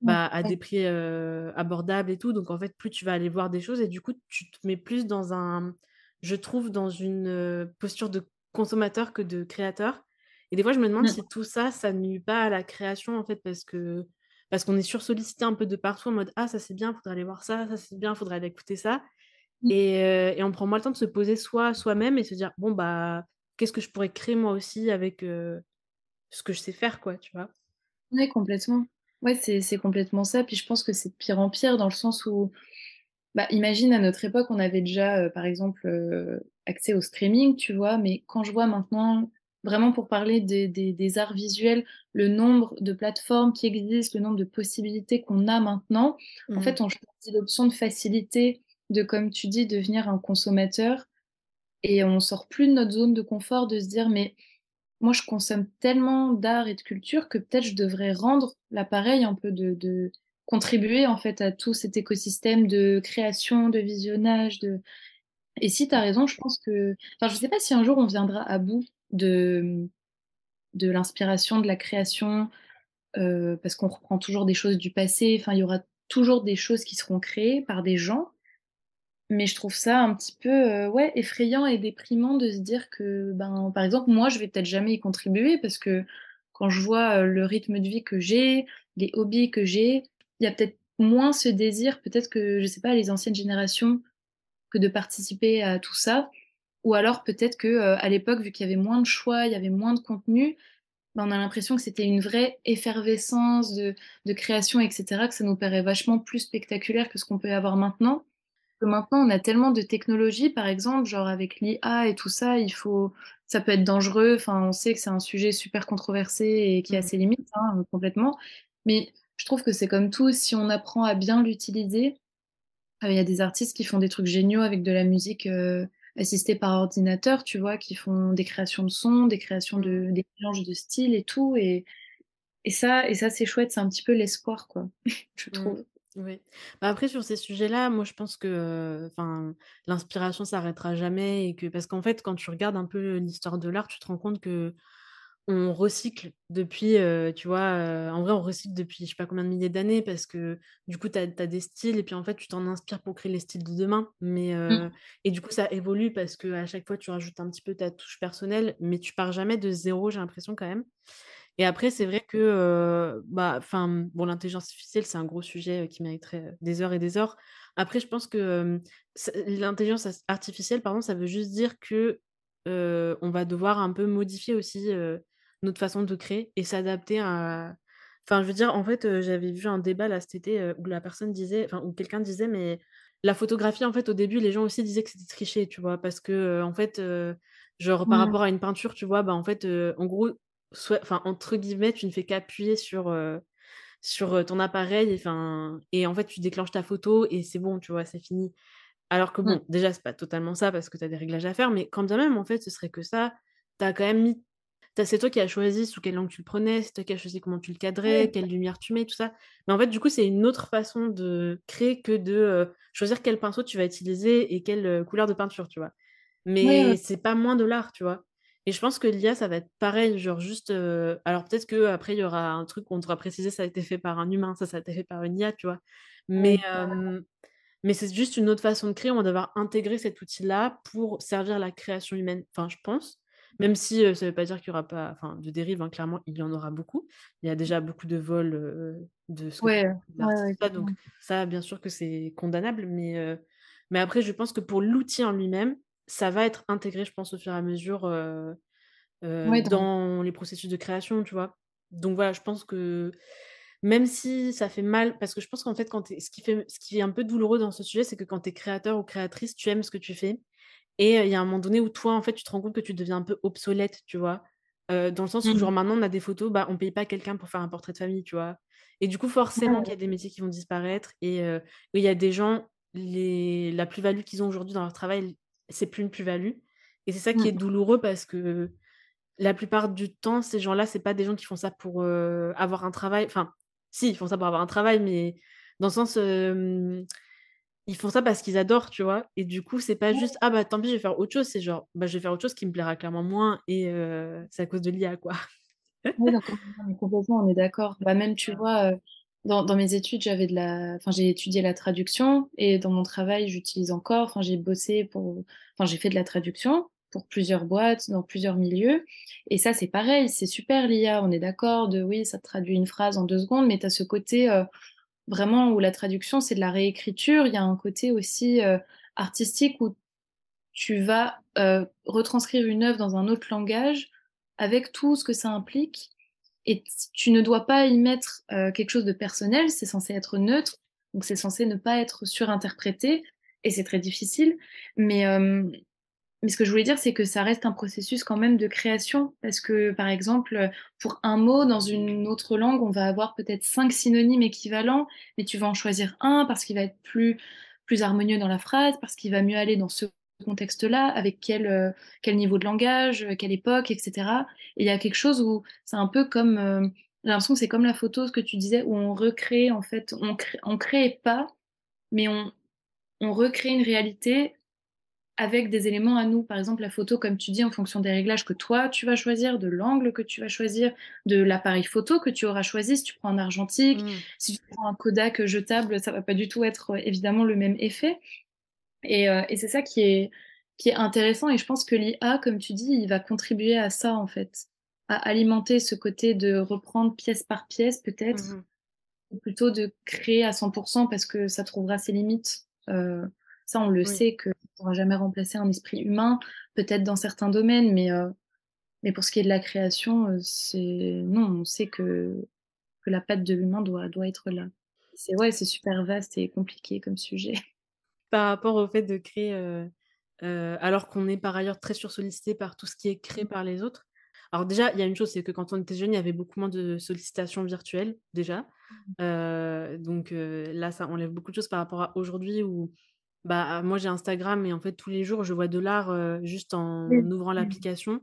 [0.00, 3.28] Ouais, bah, à des prix, abordables et tout, donc en fait, plus tu vas aller
[3.28, 5.74] voir des choses et du coup, tu te mets plus dans un
[6.22, 10.06] je trouve, dans une, posture de consommateur que de créateur
[10.52, 11.16] et des fois, je me demande Mmh.
[11.16, 14.06] si tout ça, ça nuit pas à la création, en fait, parce que
[14.50, 17.12] parce qu'on est sursollicité un peu de partout en mode: «Ah, ça, c'est bien, faudrait
[17.12, 19.02] aller voir ça, ça, c'est bien, faudrait aller écouter ça»
[19.62, 19.70] Mmh.
[19.70, 22.34] et heu et on prend moins le temps de se poser soi soi-même et se
[22.34, 23.26] dire: «Bon, bah,
[23.58, 25.62] qu'est-ce que je pourrais créer moi aussi avec, heu,
[26.30, 27.50] ce que je sais faire?» quoi, tu vois?
[28.12, 28.86] Ouais, complètement.
[29.22, 31.90] Ouais, c'est complètement ça, puis je pense que c'est de pire en pire dans le
[31.90, 32.52] sens où,
[33.34, 35.88] bah, imagine à notre époque, on avait déjà, heu, par exemple,
[36.66, 37.98] accès au streaming, tu vois?
[37.98, 39.30] Mais quand je vois maintenant,
[39.66, 44.24] vraiment pour parler des des des arts visuels, le nombre de plateformes qui existent, le
[44.24, 46.16] nombre de possibilités qu'on a maintenant,
[46.56, 46.62] en Mmh.
[46.62, 51.06] fait, on choisit l'option de facilité, de, comme tu dis, devenir un consommateur
[51.82, 54.34] et on sort plus de notre zone de confort, de se dire: «Mais
[55.00, 59.34] moi, je consomme tellement d'art et de culture que peut-être je devrais rendre l'appareil un
[59.34, 60.12] peu de de
[60.46, 64.80] contribuer, en fait, à tout cet écosystème de création, de visionnage, de»
[65.60, 67.98] et si tu as raison, je pense que enfin, je sais pas si un jour
[67.98, 69.88] on viendra à bout de,
[70.74, 72.50] de l'inspiration, de la création,
[73.18, 76.56] heu, parce qu'on reprend toujours des choses du passé, enfin, il y aura toujours des
[76.56, 78.30] choses qui seront créées par des gens.
[79.28, 82.88] Mais je trouve ça un petit peu, heu, ouais, effrayant et déprimant de se dire
[82.90, 86.04] que, ben, par exemple, moi, je vais peut-être jamais y contribuer parce que
[86.52, 88.66] quand je vois, heu, le rythme de vie que j'ai,
[88.96, 90.04] les hobbies que j'ai,
[90.40, 94.00] il y a peut-être moins ce désir, peut-être que, je sais pas, les anciennes générations,
[94.70, 96.30] que de participer à tout ça
[96.86, 99.52] ou alors peut-être que, heu, à l'époque, vu qu'il y avait moins de choix, il
[99.52, 100.58] y avait moins de contenu,
[101.16, 103.94] ben, on a l'impression que c'était une vraie effervescence de
[104.26, 107.52] de création et cetera, que ça nous paraît vachement plus spectaculaire que ce qu'on peut
[107.52, 108.24] avoir maintenant.
[108.80, 112.58] Que maintenant, on a tellement de technologies, par exemple, genre avec l'IA et tout ça,
[112.58, 113.12] il faut
[113.46, 116.96] ça peut être dangereux, enfin, on sait que c'est un sujet super controversé et qui
[116.96, 117.02] a Mmh.
[117.02, 118.38] ses limites, hein, complètement.
[118.86, 122.16] Mais je trouve que c'est comme tout, si on apprend à bien l'utiliser,
[123.04, 125.46] heu, il y a des artistes qui font des trucs géniaux avec de la musique,
[125.46, 127.78] heu, assistée par ordinateur, tu vois?
[127.78, 129.80] Qui font des créations de sons, des créations Mmh.
[129.80, 131.84] de des mélanges de styles et tout et
[132.64, 134.90] et ça et ça, c'est chouette, c'est un petit peu l'espoir, quoi,
[135.36, 135.74] je Mmh.
[135.74, 135.84] trouve.
[136.16, 136.40] Oui.
[136.80, 139.54] Bah, après sur ces sujets-là, moi je pense que, enfin,
[139.86, 143.68] l'inspiration s'arrêtera jamais et que parce qu'en fait, quand tu regardes un peu l'histoire de
[143.68, 144.40] l'art, tu te rends compte
[145.46, 149.26] qu'on recycle depuis, heu, tu vois, heu, en vrai, on recycle depuis je sais pas
[149.26, 152.24] combien de milliers d'années parce que du coup, tu as des styles et puis en
[152.24, 154.10] fait, tu t'en inspires pour créer les styles de demain.
[154.20, 154.80] Mais Mmh.
[154.80, 154.90] heu
[155.24, 157.90] et du coup, ça évolue parce qu'à chaque fois, tu rajoutes un petit peu ta
[157.92, 160.84] touche personnelle, mais tu pars jamais de 0, j'ai l'impression quand même.
[161.58, 163.60] Et après, c'est vrai que, bah,
[164.14, 167.36] bon, l'intelligence artificielle, c'est un gros sujet, qui mériterait, des heures et des heures.
[167.76, 168.80] Après, je pense que,
[169.46, 172.20] l'intelligence artificielle, pardon, ça veut juste dire que
[172.66, 174.90] on va devoir un peu modifier aussi,
[175.66, 177.76] notre façon de créer et s'adapter à
[178.28, 181.00] enfin, je veux dire, en fait, j'avais vu un débat là cet été, où la
[181.00, 182.80] personne disait enfin, où quelqu'un disait: «Mais
[183.24, 185.98] la photographie, en fait, au début, les gens aussi disaient que c'était triché», tu vois?
[185.98, 187.00] Parce que, en fait,
[187.78, 189.22] genre par rapport à une peinture, tu vois?
[189.22, 189.64] Bah, en fait,
[189.98, 190.30] en gros,
[190.72, 193.14] soit enfin, entre guillemets, «tu ne fais qu'appuyer sur,
[194.02, 197.92] sur, ton appareil enfin et en fait, tu déclenches ta photo et c'est bon», tu
[197.92, 198.04] vois?
[198.04, 198.54] C'est fini.
[199.10, 201.54] Alors que bon, déjà, c'est pas totalement ça parce que tu as des réglages à
[201.54, 203.34] faire, mais quand bien même, en fait, ce serait que ça,
[203.80, 204.44] tu as quand même mis
[205.04, 207.16] c'est toi qui as choisi sous quel angle tu le prenais, c'est toi qui as
[207.18, 209.34] choisi comment tu le cadrais, quelle lumière tu mets, tout ça.
[209.68, 213.20] Mais en fait, du coup, c'est une autre façon de créer que de, heu, choisir
[213.22, 215.92] quel pinceau tu vas utiliser et quelle, heu, couleur de peinture, tu vois?
[216.62, 218.24] ouais, ouais, Mais c'est pas moins de l'art, tu vois?
[218.66, 222.14] Et je pense que l'IA, ça va être pareil, genre juste, heu alors peut-être qu'après
[222.16, 224.30] il y aura un truc où on devra préciser ça a été fait par un
[224.30, 225.78] humain, ça, ça a été fait par une IA, tu vois?
[226.28, 226.96] Mais ouais.
[227.82, 231.22] mais c'est juste une autre façon de créer, on va devoir intégrer cet outil-là pour
[231.22, 233.20] servir la création humaine, enfin je pense.
[233.58, 236.20] Même si, ça veut pas dire qu'il y aura pas enfin de dérives, hein, clairement,
[236.26, 237.06] il y en aura beaucoup.
[237.42, 239.60] Il y a déjà beaucoup de vols, de ce
[240.18, 240.90] Ouais, donc
[241.20, 243.38] ça, bien sûr que c'est condamnable, mais
[243.90, 247.34] mais après je pense que pour l'outil en lui-même, ça va être intégré, je pense,
[247.34, 248.02] au fur et à mesure,
[249.22, 251.58] dans les processus de création, tu vois?
[251.92, 253.12] Donc voilà, je pense que
[253.82, 256.64] même si ça fait mal parce que je pense qu'en fait, quand ce qui fait
[256.68, 258.98] ce qui est un peu douloureux dans ce sujet, c'est que quand tu es créateur
[258.98, 260.40] ou créatrice, tu aimes ce que tu fais
[260.98, 262.74] et il y a un moment donné où toi, en fait, tu te rends compte
[262.74, 264.42] que tu deviens un peu obsolète, tu vois?
[264.88, 265.58] Dans le sens où mmh.
[265.58, 267.92] genre maintenant on a des photos, bah, on paye pas quelqu'un pour faire un portrait
[267.92, 268.56] de famille, tu vois?
[269.00, 271.38] Et du coup, forcément qu'il y a des métiers qui vont disparaître et
[271.92, 275.36] il y a des gens, les la plus-value qu'ils ont aujourd'hui dans leur travail,
[275.68, 276.52] c'est plus une plus-value
[277.06, 277.58] et c'est ça qui est mmh.
[277.58, 278.70] douloureux parce que
[279.38, 282.84] la plupart du temps, ces gens-là, c'est pas des gens qui font ça pour, avoir
[282.84, 283.52] un travail enfin,
[283.90, 285.34] si, ils font ça pour avoir un travail, mais
[285.80, 286.16] dans le sens,
[287.86, 289.26] ils font ça parce qu'ils adorent, tu vois?
[289.36, 291.46] Et du coup, c'est pas juste: «Ah bah, tant pis, je vais faire autre chose»,
[291.48, 294.46] c'est genre: «Bah, je vais faire autre chose qui me plaira clairement moins» et heu,
[294.50, 295.34] c'est à cause de l'IA, quoi.
[296.18, 296.28] Non,
[296.86, 297.96] mais complètement, on est d'accord.
[298.00, 298.92] Bah, même, tu vois,
[299.44, 303.02] dans dans mes études, j'avais de la enfin, j'ai étudié la traduction et dans mon
[303.02, 305.44] travail, j'utilise encore enfin, j'ai bossé pour
[305.78, 309.04] enfin, j'ai fait de la traduction pour plusieurs boîtes, dans plusieurs milieux
[309.50, 312.74] et ça, c'est pareil, c'est super l'IA, on est d'accord de oui, ça te traduit
[312.74, 314.48] une phrase en 2 secondes, mais tu as ce côté,
[315.28, 317.46] vraiment où la traduction, c'est de la réécriture.
[317.46, 318.80] Il y a un côté aussi, heu,
[319.16, 319.94] artistique où
[320.72, 324.10] tu vas, heu, retranscrire une œuvre dans un autre langage
[324.58, 326.10] avec tout ce que ça implique
[326.66, 326.84] et
[327.14, 330.78] tu ne dois pas y mettre, heu, quelque chose de personnel, c'est censé être neutre,
[331.14, 333.24] donc c'est censé ne pas être surinterprété
[333.64, 334.58] et c'est très difficile.
[334.96, 335.24] Mais,
[336.46, 338.68] mais ce que je voulais dire, c'est que ça reste un processus quand même de
[338.68, 339.34] création.
[339.42, 343.64] Parce que, par exemple, pour un mot dans une autre langue, on va avoir peut-être
[343.64, 347.38] 5 synonymes équivalents, mais tu vas en choisir un parce qu'il va être plus
[347.86, 350.06] plus harmonieux dans la phrase, parce qu'il va mieux aller dans ce
[350.44, 354.46] contexte-là, avec quel, heu, quel niveau de langage, heu, quelle époque et cetera.
[354.76, 356.92] Et il y a quelque chose où c'est un peu comme,
[357.24, 359.82] j'ai l'impression que c'est comme la photo, ce que tu disais, où on recrée en
[359.82, 361.48] fait, on crée on crée pas,
[362.12, 362.52] mais on
[363.22, 364.55] on recrée une réalité
[365.38, 366.42] avec des éléments à nous.
[366.42, 369.16] Par exemple, la photo, comme tu dis, en fonction des réglages que toi tu vas
[369.16, 370.92] choisir, de l'angle que tu vas choisir,
[371.26, 372.96] de l'appareil photo que tu auras choisi.
[372.98, 374.22] Si tu prends un argentique, Mmh.
[374.38, 377.56] si tu prends un Kodak jetable, ça va pas du tout être, heu, évidemment le
[377.56, 378.18] même effet
[379.02, 380.30] et heu et c'est ça qui est
[380.78, 383.88] qui est intéressant et je pense que l'IA, comme tu dis, il va contribuer à
[383.90, 384.66] ça, en fait,
[385.08, 388.64] à alimenter ce côté de reprendre pièce par pièce peut-être Mmh
[389.30, 392.66] ou plutôt de créer à 100% parce que ça trouvera ses limites.
[392.90, 393.30] Heu,
[393.66, 394.16] ça, on le Oui.
[394.16, 396.40] sait que ça pourra jamais remplacer un esprit humain,
[396.74, 398.34] peut-être dans certains domaines, mais heu,
[399.02, 402.46] mais pour ce qui est de la création, heu, c'est non, on sait que
[403.02, 404.68] que la patte de l'humain doit doit être là.
[405.14, 407.54] C'est ouais, c'est super vaste et compliqué comme sujet.
[408.30, 409.90] Par rapport au fait de créer, heu,
[410.42, 413.82] alors qu'on est par ailleurs très sursollicité par tout ce qui est créé par les
[413.82, 414.06] autres.
[414.52, 416.18] Alors déjà, il y a une chose, c'est que quand on était jeune, il y
[416.18, 418.66] avait beaucoup moins de sollicitations virtuelles, déjà.
[419.20, 422.92] Heu, donc là, ça enlève beaucoup de choses par rapport à aujourd'hui où,
[423.46, 426.40] bah, moi j'ai Instagram et en fait tous les jours je vois de l'art, heu,
[426.44, 427.86] juste en ouvrant Mmh.
[427.92, 428.20] l'application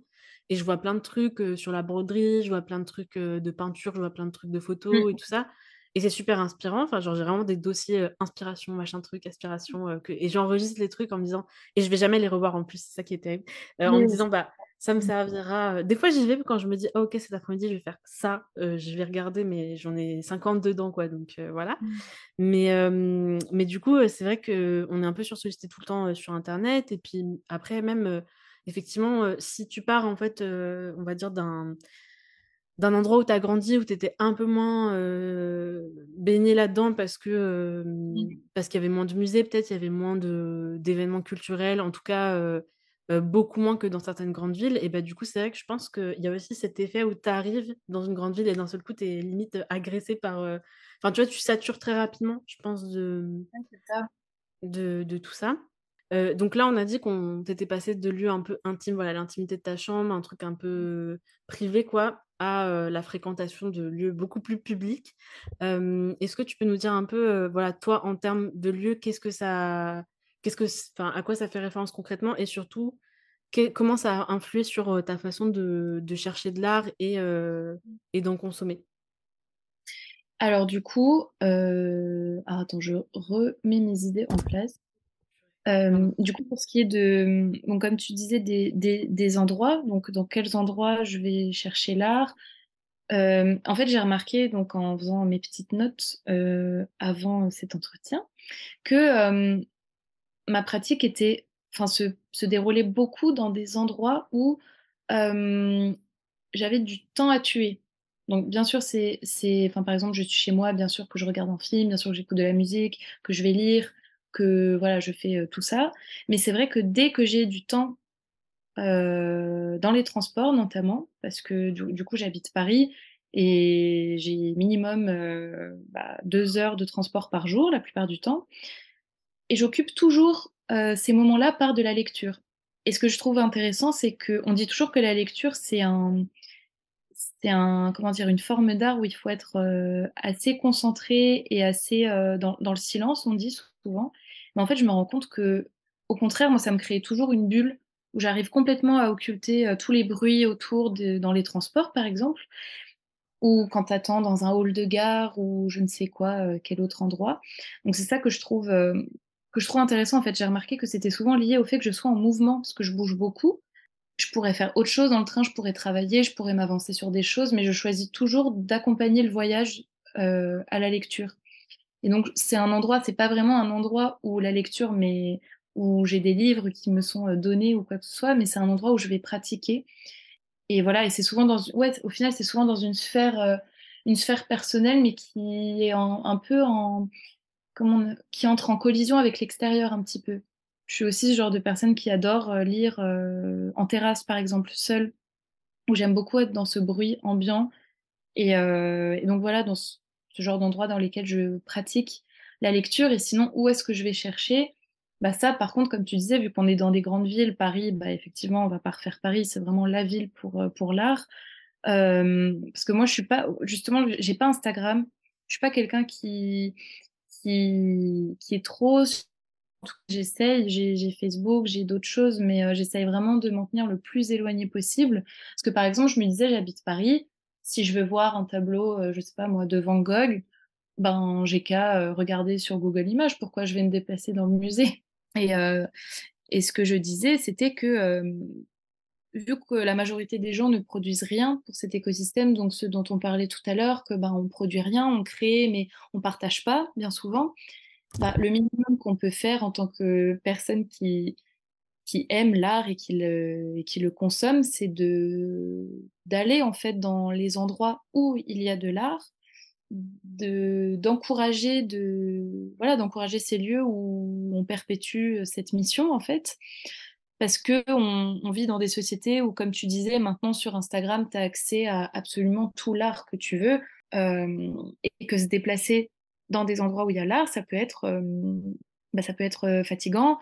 [0.49, 3.17] et je vois plein de trucs, heu, sur la broderie, je vois plein de trucs,
[3.17, 5.17] heu, de peinture, je vois plein de trucs de photos et Mmh.
[5.17, 5.47] tout ça
[5.95, 6.83] et c'est super inspirant.
[6.83, 11.11] Enfin, genre, j'ai vraiment des dossiers, inspiration, machin truc, aspiration, que et j'enregistre les trucs
[11.11, 13.19] en me disant et je vais jamais les revoir en plus, c'est ça qui est
[13.23, 13.43] terrible,
[13.79, 14.51] en me disant: «Bah,
[14.83, 15.01] ça me mmh.
[15.01, 17.79] servira», des fois j'y vais quand je me dis: «Ah OK, cet après-midi, je vais
[17.79, 21.79] faire ça», je vais regarder, mais j'en ai 50 dedans, quoi, donc voilà.
[21.79, 22.03] Mmh.
[22.39, 22.71] Mais
[23.51, 26.91] mais du coup, c'est vrai qu'on est un peu sursollicité tout le temps, sur internet
[26.91, 28.23] et puis, mmh, après même,
[28.67, 31.75] effectivement, si tu pars en fait, on va dire d'un
[32.79, 34.93] d'un endroit où tu as grandi, où tu étais un peu moins,
[36.17, 37.83] baigné là-dedans parce que,
[38.15, 38.43] Mmh.
[38.55, 41.91] parce qu'il y avait moins de musées peut-être, il y avait moins d'événements culturels, en
[41.91, 42.61] tout cas,
[43.11, 45.57] heu beaucoup moins que dans certaines grandes villes et bah, du coup, c'est vrai que
[45.57, 48.47] je pense qu'il y a aussi cet effet où tu arrives dans une grande ville
[48.47, 51.97] et d'un seul coup, tu es limite agressé par, enfin, tu vois, tu satures très
[51.97, 53.45] rapidement, je pense, de
[54.61, 55.57] de de tout ça.
[56.35, 59.57] Donc là, on a dit qu'on tu passé de lieux un peu intimes, voilà, l'intimité
[59.57, 64.39] de ta chambre, un truc un peu privé quoi, à, la fréquentation de lieux beaucoup
[64.39, 65.15] plus publics.
[65.59, 69.19] Est-ce que tu peux nous dire un peu, voilà, toi, en termes de lieux, qu'est-ce
[69.19, 70.05] que ça
[70.43, 70.65] qu'est-ce que
[70.97, 72.35] enfin, à quoi ça fait référence concrètement?
[72.37, 72.99] Et surtout,
[73.75, 77.17] comment ça a influé sur, heu, ta façon de de chercher de l'art et
[78.13, 78.85] et d'en consommer?
[80.39, 84.79] Alors du coup, alors attends, je remets mes idées en place.
[85.65, 89.37] Hem, du coup, pour ce qui est de, donc comme tu disais des des des
[89.37, 92.35] endroits, donc dans quels endroits je vais chercher l'art?
[93.11, 96.17] En fait, j'ai remarqué donc en faisant mes petites notes,
[96.99, 98.25] avant cet entretien
[98.83, 99.63] que,
[100.47, 104.59] ma pratique était enfin se se déroulait beaucoup dans des endroits où,
[105.09, 107.79] j'avais du temps à tuer.
[108.27, 109.19] Donc bien sûr, c'est
[109.67, 111.97] enfin, par exemple, je suis chez moi, bien sûr que je regarde un film, bien
[111.97, 113.91] sûr que j'écoute de la musique, que je vais lire,
[114.31, 115.91] que voilà, je fais, tout ça.
[116.29, 117.97] Mais c'est vrai que dès que j'ai du temps,
[118.77, 122.93] dans les transports notamment, parce que du coup j'habite Paris
[123.33, 125.11] et j'ai minimum,
[125.89, 128.47] bah, 2 heures de transport par jour la plupart du temps
[129.49, 132.41] et j'occupe toujours, heu, ces moments-là par de la lecture.
[132.85, 136.25] Et ce que je trouve intéressant, c'est qu'on dit toujours que la lecture, c'est un
[137.15, 138.27] c'est un comment dire?
[138.27, 142.75] Une forme d'art où il faut être, heu, assez concentré et assez, heu, dans le
[142.77, 144.11] silence, on dit souvent.
[144.55, 147.47] Mais en fait, je me rends compte qu'au contraire, moi, ça me crée toujours une
[147.47, 147.79] bulle
[148.13, 152.43] où j'arrive complètement à occulter, tous les bruits autour dans les transports, par exemple,
[153.41, 156.81] ou quand tu attends dans un hall de gare ou je ne sais quoi, quel
[156.81, 157.41] autre endroit.
[157.85, 158.69] Donc c'est ça que je trouve,
[159.53, 160.35] que je trouve intéressant, en fait.
[160.35, 162.83] J'ai remarqué que c'était souvent lié au fait que je sois en mouvement, parce que
[162.83, 163.61] je bouge beaucoup
[164.17, 167.11] je pourrais faire autre chose dans le train, je pourrais travailler, je pourrais m'avancer sur
[167.11, 169.83] des choses, mais je choisis toujours d'accompagner le voyage,
[170.17, 171.31] heu, à la lecture.
[172.03, 175.41] Et donc c'est un endroit c'est pas vraiment un endroit où la lecture mais
[175.75, 178.45] où j'ai des livres qui me sont, heu, donnés ou quoi que ce soit, mais
[178.45, 179.85] c'est un endroit où je vais pratiquer
[180.69, 183.57] et voilà et c'est souvent dans ouais, au final, c'est souvent dans une sphère, heu,
[184.05, 187.09] une sphère personnelle, mais qui est un peu en
[188.31, 190.41] Qui entre en collision avec l'extérieur un petit peu.
[190.85, 194.37] Je suis aussi ce genre de personne qui adore, heu, lire, heu, en terrasse, par
[194.37, 195.13] exemple, seule,
[195.89, 197.71] où j'aime beaucoup être dans ce bruit ambiant
[198.35, 199.97] et et donc voilà, dans ce
[200.39, 202.23] genre d'endroits dans lesquels je pratique
[202.61, 204.75] la lecture et sinon, où est-ce que je vais chercher?
[205.21, 207.91] Bah, ça, par contre, comme tu disais, vu qu'on est dans des grandes villes, Paris,
[207.91, 211.27] bah, effectivement, on va pas refaire Paris, c'est vraiment la ville pour, pour l'art.
[211.83, 215.05] Parce que moi, je suis pas justement, j'ai pas Instagram.
[215.47, 216.75] Je suis pas quelqu'un qui
[217.43, 219.03] qui est trop
[220.09, 224.31] j'essaye, j'ai Facebook, j'ai d'autres choses, mais heu, j'essaye vraiment de m'en tenir le plus
[224.31, 225.23] éloigné possible.
[225.25, 227.27] Parce que, par exemple, je me disais: «J'habite Paris,
[227.63, 230.43] si je veux voir un tableau, heu, je sais pas moi, de Van Gogh,
[230.99, 233.39] ben, j'ai qu'à, heu, regarder sur Google Images.
[233.39, 235.03] Pourquoi je vais me déplacer dans le musée?»
[235.37, 235.51] et
[236.49, 238.23] et ce que je disais, c'était que,
[239.33, 243.03] vu que la majorité des gens ne produisent rien pour cet écosystème, donc ce dont
[243.09, 246.63] on parlait tout à l'heure, que, ben, on produit rien, on crée, mais on partage
[246.63, 247.53] pas, bien souvent.
[248.19, 251.35] Bah, le minimum qu'on peut faire en tant que personne qui
[252.05, 254.93] qui aime l'art et qui le qui le consomme, c'est
[256.25, 259.33] d'aller en fait dans les endroits où il y a de l'art,
[259.91, 262.97] de d'encourager de voilà,
[263.39, 266.57] ces lieux où on perpétue, cette mission en fait.
[267.43, 271.35] Parce qu'on on vit dans des sociétés où, comme tu disais, maintenant sur Instagram, tu
[271.35, 273.81] as accès à absolument tout l'art que tu veux,
[274.13, 276.09] hem et que se déplacer
[276.47, 278.61] dans des endroits où il y a l'art, ça peut être, hem,
[279.11, 280.39] bah, ça peut être, heu, fatigant.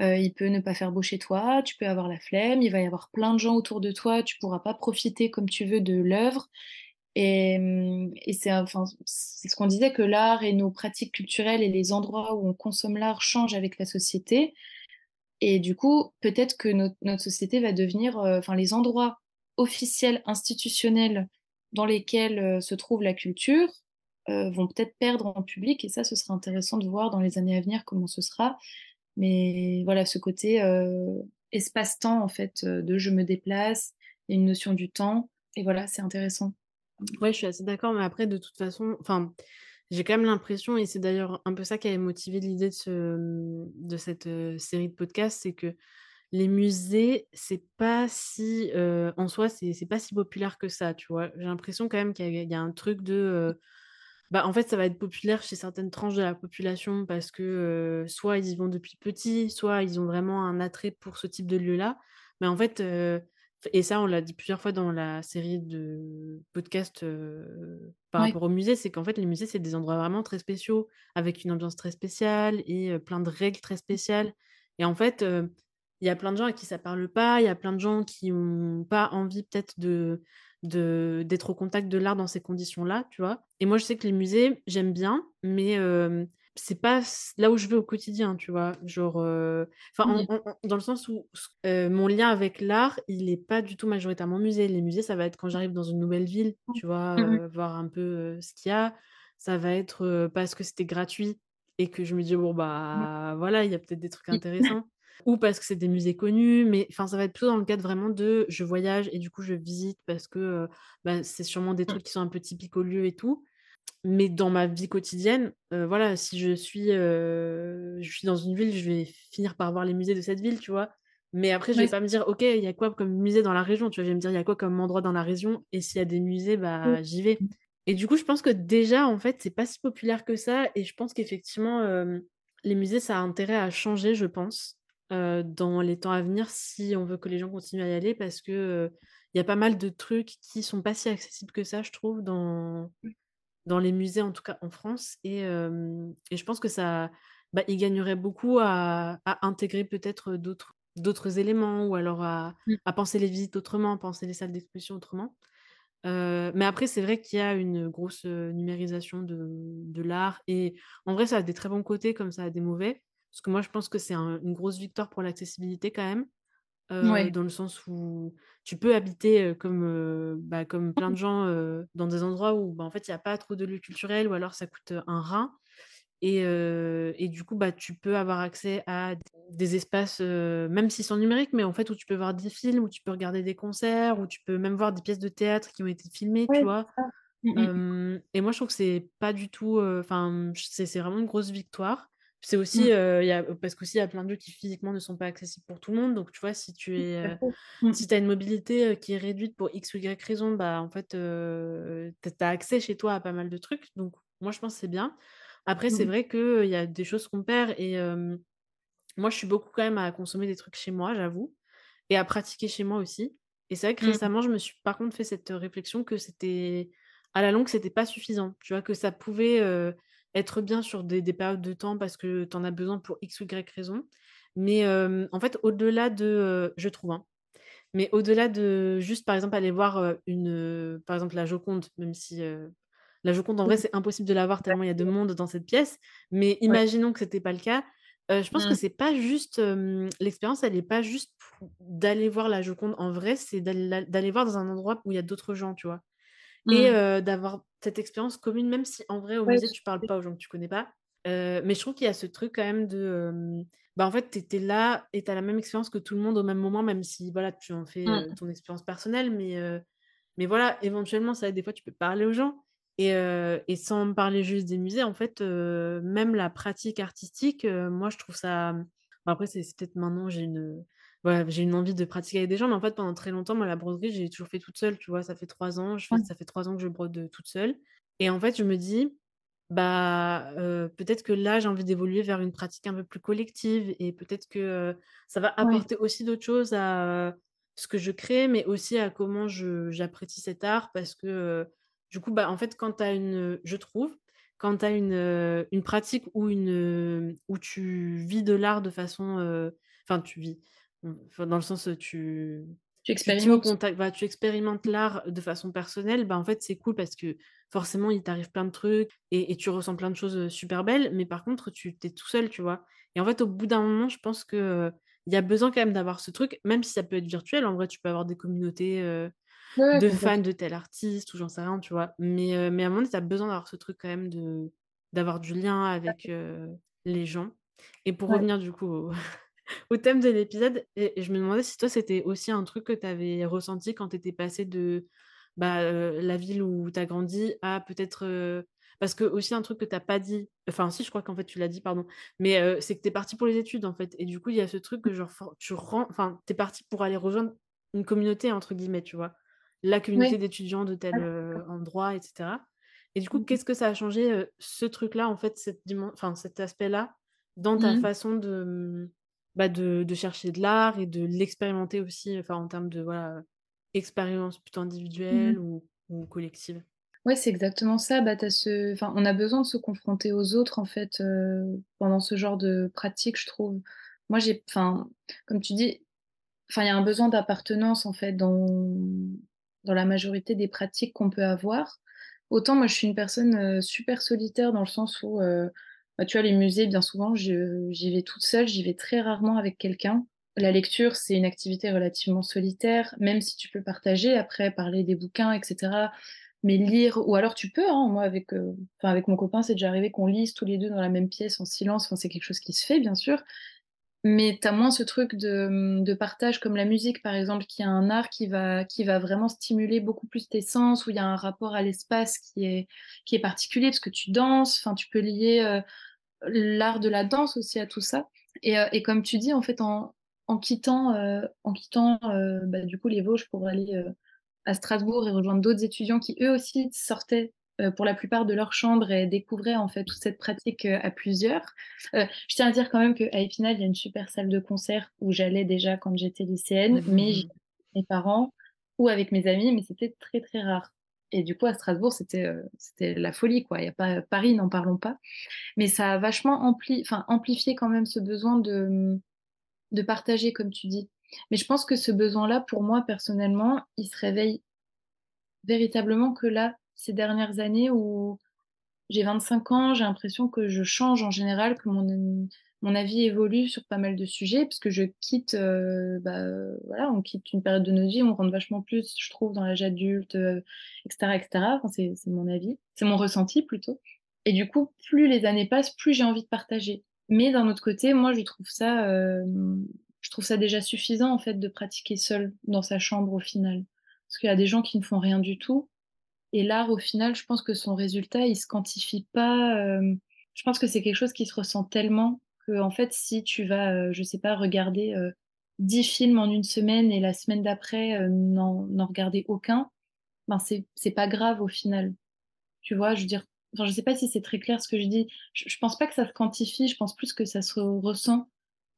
[0.00, 2.80] Il peut ne pas faire beau chez toi, tu peux avoir la flemme, il va
[2.80, 5.80] y avoir plein de gens autour de toi, tu pourras pas profiter comme tu veux
[5.80, 6.48] de l'œuvre
[7.14, 12.34] et c'est enfin, ce qu'on disait que l'art et nos pratiques culturelles et les endroits
[12.34, 14.54] où on consomme l'art changent avec la société
[15.40, 19.18] et du coup, peut-être que notre société va devenir, heu, enfin les endroits
[19.56, 21.28] officiels, institutionnels
[21.72, 23.68] dans lesquels, heu, se trouve la culture,
[24.28, 27.38] heu, vont peut-être perdre en public et ça, ce sera intéressant de voir dans les
[27.38, 28.58] années à venir comment ce sera.
[29.16, 30.60] Mais voilà, ce côté,
[31.52, 33.92] espace-temps en fait, de je me déplace,
[34.28, 36.54] il y a une notion du temps et voilà, c'est intéressant.
[37.20, 39.32] Ouais, je suis assez d'accord, mais après, de toute façon, enfin,
[39.90, 42.74] j'ai quand même l'impression, et c'est d'ailleurs un peu ça qui avait motivé l'idée de
[42.74, 43.16] ce,
[43.74, 45.74] de cette euh, série de podcasts, c'est que
[46.32, 51.06] les musées, c'est pas si, euh, en soi, c'est pas si populaire que ça, tu
[51.10, 51.30] vois?
[51.38, 53.54] J'ai l'impression quand même qu'il y, a un truc de, euh,
[54.30, 58.04] Bah, en fait, ça va être populaire chez certaines tranches de la population parce que,
[58.08, 61.46] soit ils y vont depuis petit, soit ils ont vraiment un attrait pour ce type
[61.48, 61.98] de lieu-là.
[62.40, 62.80] Mais en fait,
[63.72, 67.04] et ça, on l'a dit plusieurs fois dans la série de podcasts,
[68.10, 68.22] par Ouais.
[68.22, 71.44] rapport aux musées, c'est qu'en fait, les musées, c'est des endroits vraiment très spéciaux, avec
[71.44, 74.32] une ambiance très spéciale et plein de règles très spéciales.
[74.78, 75.22] Et en fait,
[76.00, 77.72] il y a plein de gens à qui ça parle pas, il y a plein
[77.72, 80.22] de gens qui ont pas envie peut-être de
[80.62, 83.46] de d'être au contact de l'art dans ces conditions-là, tu vois?
[83.60, 85.78] Et moi, je sais que les musées, j'aime bien, mais
[86.64, 87.00] c'est pas
[87.38, 88.72] là où je vais au quotidien, tu vois?
[88.84, 91.28] Genre, enfin, en dans le sens où
[91.64, 94.68] mon lien avec l'art, il est pas du tout majoritairement musée.
[94.68, 97.16] Les musées, ça va être quand j'arrive dans une nouvelle ville, tu vois?
[97.16, 97.40] Mmh mh.
[97.44, 98.94] Heu, voir un peu, ce qu'il y a.
[99.38, 101.40] Ça va être, parce que c'était gratuit
[101.78, 104.88] et que je me dis: «Bon, bah, voilà, il y a peut-être des trucs intéressants»
[105.26, 107.64] ou parce que c'est des musées connus, mais enfin, ça va être plutôt dans le
[107.66, 110.68] cadre vraiment de je voyage et du coup, je visite parce que,
[111.04, 112.00] bah, c'est sûrement des Mmh.
[112.00, 113.44] trucs qui sont un peu typiques au lieu et tout.
[114.04, 118.54] Mais dans ma vie quotidienne, heu, voilà, si je suis, heu, je suis dans une
[118.56, 120.90] ville, je vais finir par voir les musées de cette ville, tu vois?
[121.34, 123.42] Mais après, je vais Ouais, pas me dire: «OK, il y a quoi comme musée
[123.42, 124.04] dans la région?» tu vois?
[124.04, 125.98] Je vais me dire: «Il y a quoi comme endroit dans la région?» et s'il
[125.98, 127.44] y a des musées, bah, j'y vais.
[127.86, 130.70] Et du coup, je pense que déjà, en fait, c'est pas si populaire que ça
[130.74, 132.22] et je pense qu'effectivement, hem,
[132.64, 134.78] les musées, ça a intérêt à changer, je pense,
[135.10, 138.14] dans les temps à venir si on veut que les gens continuent à y aller
[138.14, 138.90] parce que,
[139.34, 141.90] il y a pas mal de trucs qui sont pas si accessibles que ça, je
[141.92, 142.90] trouve, dans
[143.66, 147.10] dans les musées, en tout cas en France et je pense que ça
[147.52, 152.80] bah, ils gagneraient beaucoup à à intégrer peut-être, d'autres d'autres éléments ou alors à Mmh.
[152.86, 155.36] à penser les visites autrement, penser les salles d'exposition autrement.
[156.04, 159.48] Mais après c'est vrai qu'il y a une grosse, numérisation de
[159.84, 162.60] de l'art et en vrai ça a des très bons côtés comme ça a des
[162.62, 163.02] mauvais.
[163.32, 166.26] Parce que moi je pense que c'est un une grosse victoire pour l'accessibilité quand même.
[167.00, 167.30] Ouais.
[167.30, 171.46] dans le sens où tu peux habiter, comme, bah, comme plein de gens,
[171.94, 174.28] dans des endroits où, bah, en fait, il y a pas trop de lieux culturels
[174.28, 175.52] ou alors ça coûte, un rein
[176.22, 179.16] et et du coup, bah, tu peux avoir accès à
[179.50, 182.84] des espaces, même s'ils sont numériques, mais en fait, où tu peux voir des films,
[182.84, 185.70] où tu peux regarder des concerts, où tu peux même voir des pièces de théâtre
[185.72, 186.86] qui ont été filmées, tu Ouais, vois?
[187.44, 187.70] Mmh mh.
[187.74, 191.18] Hem et moi, je trouve que c'est pas du tout, enfin, mmh, c'est c'est vraiment
[191.18, 192.10] une grosse victoire.
[192.42, 192.90] C'est aussi, Mmh.
[192.90, 195.16] il y a parce qu'aussi il y a plein de lieux qui physiquement ne sont
[195.16, 196.14] pas accessibles pour tout le monde.
[196.14, 197.38] Donc tu vois, si tu es.
[197.82, 197.92] Mmh.
[197.92, 201.14] si as une mobilité, qui est réduite pour X ou Y raison, bah, en fait,
[201.14, 203.88] heu, tu as accès chez toi à pas mal de trucs.
[203.96, 205.16] Donc moi, je pense que c'est bien.
[205.66, 206.06] Après, Mmh c'est mh.
[206.06, 207.98] vrai qu'il y a des choses qu'on perd et
[209.16, 211.54] moi, je suis beaucoup quand même à consommer des trucs chez moi, j'avoue
[212.10, 213.36] et à pratiquer chez moi aussi
[213.70, 214.06] et c'est vrai que Mmh.
[214.06, 216.90] récemment, je me suis par contre fait cette, réflexion que c'était
[217.34, 218.56] à la longue, c'était pas suffisant.
[218.62, 218.82] Tu vois?
[218.82, 219.60] Que ça pouvait,
[220.34, 223.18] être bien sur des des périodes de temps parce que tu en as besoin pour
[223.22, 224.04] X ou Y raison.
[224.56, 227.24] Mais en fait, au-delà de, je trouve, hein,
[227.94, 232.42] mais au-delà de juste, par exemple, aller voir, une, par exemple, la Joconde, même si,
[233.24, 233.78] la Joconde, en vrai, Oui.
[233.78, 235.98] c'est impossible de la voir tellement il y a de monde dans cette pièce.
[236.32, 236.80] Mais Ouais.
[236.80, 237.84] imaginons que c'était pas le cas,
[238.30, 238.76] je pense que Mmh.
[238.76, 239.60] c'est pas juste,
[240.20, 241.32] l'expérience, elle est pas juste
[241.80, 245.18] d'aller voir la Joconde en vrai, c'est d'aller voir dans un endroit où il y
[245.18, 246.02] a d'autres gens, tu vois?
[246.70, 246.90] Et Mmh.
[246.90, 250.18] heu, d'avoir cette expérience commune, même si en vrai, au Ouais, musée, tu parles pas
[250.18, 250.92] aux gens que tu connais pas.
[251.26, 253.64] Heu, mais je trouve qu'il y a ce truc quand même de,
[253.96, 256.20] bah, en fait, tu étais là et tu as la même expérience que tout le
[256.22, 258.34] monde au même moment, même si, voilà, tu en fais, Mmh.
[258.36, 259.30] ton expérience personnelle.
[259.32, 259.56] Mais
[260.38, 262.64] mais voilà, éventuellement, que des fois, tu peux parler aux gens
[262.98, 263.10] et
[263.68, 268.36] et sans parler juste des musées, en fait, même la pratique artistique, moi, je trouve
[268.36, 268.86] ça, bon
[269.32, 270.84] après, c'est peut-être maintenant, j'ai une,
[271.24, 273.54] voilà, j'ai une envie de pratiquer avec des gens, mais en fait, pendant très longtemps,
[273.54, 275.22] moi, la broderie, j'ai toujours fait toute seule, tu vois?
[275.22, 276.20] Ça fait 3 ans, je fais Ouais.
[276.22, 277.76] ça fait 3 ans que je brode, heu, toute seule
[278.20, 279.18] et en fait, je me dis:
[279.70, 283.94] «Bah, heu, peut-être que là, j'ai envie d'évoluer vers une pratique un peu plus collective
[284.00, 285.80] et peut-être que, heu, ça va Ouais.
[285.80, 287.36] apporter aussi d'autres choses à,
[287.76, 290.90] ce que je crée, mais aussi à comment j'apprécie cet art».
[290.92, 291.68] Parce que,
[292.10, 294.16] du coup, bah, en fait, quand tu as une, je trouve,
[294.58, 299.70] quand tu as une, une pratique ou une, où tu vis de l'art de façon,
[300.08, 300.60] enfin, tu vis,
[301.28, 302.64] enfin, dans le sens, heu, tu
[303.04, 303.56] Tu expérimentes.
[303.58, 307.36] contact voilà, tu expérimentes l'art de façon personnelle, bah, en fait, c'est cool parce que
[307.70, 310.84] forcément, il t'arrive plein de trucs et et tu ressens plein de choses, heu, super
[310.84, 312.84] belles, mais par contre, tu tu es tout seul, tu vois?
[313.14, 314.92] Et en fait, au bout d'un moment, je pense que, heu,
[315.26, 317.66] il y a besoin quand même d'avoir ce truc, même si ça peut être virtuel.
[317.66, 319.02] En vrai, tu peux avoir des communautés,
[319.76, 322.14] Ouais, de fans de tel artiste ou j'en sais rien, tu vois?
[322.18, 324.72] Mais mais à un moment tu as besoin d'avoir ce truc quand même de
[325.12, 326.30] d'avoir du lien avec,
[327.06, 327.52] les gens
[328.06, 328.40] et pour Ouais.
[328.40, 329.12] revenir du coup au
[329.90, 332.84] au thème de l'épisode et et je me demandais si toi, c'était aussi un truc
[332.84, 335.06] que tu avais ressenti quand tu étais passée de,
[335.56, 338.66] bah, heu, la ville où tu as grandi à peut-être, heu
[339.00, 341.34] parce que aussi un truc que tu as pas dit, enfin si, je crois qu'en
[341.34, 342.06] fait tu l'as dit, pardon,
[342.38, 344.50] mais heu, c'est que tu es partie pour les études, en fait et du coup,
[344.50, 347.16] il y a ce truc que genre tu ren enfin, tu es partie pour aller
[347.16, 347.54] rejoindre
[347.94, 349.34] «une communauté» entre guillemets, tu vois?
[349.82, 352.66] La communauté d'étudiants de tel, heu, endroit et cetera
[353.14, 353.60] Et du coup, Mmh mh.
[353.60, 355.80] qu'est-ce que ça a changé, ce truc-là, en fait, cette
[356.12, 357.16] enfin, cet aspect-là,
[357.56, 357.96] dans ta Mmh.
[357.96, 359.10] façon de, mmh,
[359.56, 363.38] bah, de de chercher de l'art et de l'expérimenter aussi, enfin, en termes de, voilà,
[363.40, 363.44] heu,
[363.94, 364.80] expérience plutôt
[365.30, 366.82] Mmh individuelle ou ou collective?
[367.26, 368.22] Ouais, c'est exactement ça.
[368.22, 371.82] Bah, tu ce enfin, on a besoin de se confronter aux autres, en fait, heu,
[371.98, 373.80] pendant ce genre de pratique, je trouve.
[374.30, 375.10] Moi, j'ai enfin,
[375.46, 376.02] comme tu dis,
[376.70, 378.66] enfin, il y a un besoin d'appartenance, en fait, dans
[379.84, 382.00] dans la majorité des pratiques qu'on peut avoir.
[382.50, 385.40] Autant moi, je suis une personne, heu, super solitaire dans le sens où,
[386.26, 389.78] tu vois, les musées, bien souvent, j'y vais toute seule, j'y vais très rarement avec
[389.78, 390.26] quelqu'un.
[390.56, 395.14] La lecture, c'est une activité relativement solitaire, même si tu peux partager après, parler des
[395.14, 396.12] bouquins et cetera.
[396.62, 400.10] Mais lire ou alors tu peux, hein, moi enfin avec mon copain, c'est déjà arrivé
[400.10, 402.60] qu'on lise tous les 2 dans la même pièce en silence, enfin c'est quelque chose
[402.60, 403.42] qui se fait bien sûr.
[404.22, 407.86] Mais tu as moins ce truc de, partage comme la musique par exemple, qui est
[407.86, 411.18] un art qui va qui va vraiment stimuler beaucoup plus tes sens, où il y
[411.18, 412.88] a un rapport à l'espace qui est
[413.24, 415.82] qui est particulier parce que tu danses, tu peux lier, heu,
[416.46, 418.28] l'art de la danse aussi à tout ça.
[418.62, 420.14] Et heu et comme tu dis en fait en
[420.48, 424.02] en quittant, heu, en quittant, heu, bah, du coup les Vosges pour aller,
[424.66, 427.52] à Strasbourg et rejoindre d'autres étudiants qui eux aussi sortaient,
[427.96, 431.64] pour la plupart de leur chambre et découvraient en fait toute cette pratique, à plusieurs.
[432.12, 434.58] Je tiens à dire quand même qu'à Épinal, il y a une super salle de
[434.60, 438.52] concert où j'allais déjà quand j'étais lycéenne, mais j'y allais avec mes parents
[438.98, 440.92] ou avec mes amis, mais c'était très, très rare.
[441.32, 443.80] Et du coup à Strasbourg, c'était, heu, c'était la folie quoi.
[443.80, 445.18] Il y a pas Paris, n'en parlons pas.
[445.76, 449.20] Mais ça a vachement ampli enfin amplifié quand même ce besoin de,
[449.92, 451.08] de partager comme tu dis.
[451.50, 454.62] Mais je pense que ce besoin-là, pour moi personnellement, il se réveille
[455.64, 458.38] véritablement que là, ces dernières années où
[459.08, 462.48] j'ai 25 ans, j'ai l'impression que je change en général, que mon
[462.82, 466.80] mon avis évolue sur pas mal de sujets parce que je quitte, heu, bah, heu,
[466.86, 469.64] voilà, on quitte une période de notre vie, on rentre vachement plus, je trouve, dans
[469.64, 470.64] l'âge adulte, heu,
[471.06, 471.80] et cetera et cetera.
[471.82, 474.00] Enfin, c'est mon avis, c'est mon ressenti plutôt.
[474.46, 477.04] Et du coup, plus les années passent, plus j'ai envie de partager.
[477.28, 479.06] Mais d'un autre côté, moi, je trouve ça,
[480.20, 483.84] je trouve ça déjà suffisant, en fait, de pratiquer seul dans sa chambre au final.
[484.26, 485.88] Parce qu'il y a des gens qui ne font rien du tout
[486.52, 490.00] et l'art, au final, je pense que son résultat, il se quantifie pas,
[490.54, 493.92] je pense que c'est quelque chose qui se ressent tellement qu'en fait, si tu vas,
[493.94, 495.34] heu, je sais pas, regarder, heu,
[495.78, 499.90] 10 films en une semaine et la semaine d'après, heu, n'en regarder aucun,
[500.48, 502.14] ben, c'est c'est pas grave au final.
[502.82, 503.14] Tu vois?
[503.14, 503.44] Je veux dire
[503.74, 505.28] enfin, je sais pas si c'est très clair ce que je dis.
[505.54, 508.48] Je pense pas que ça se quantifie, je pense plus que ça se ressent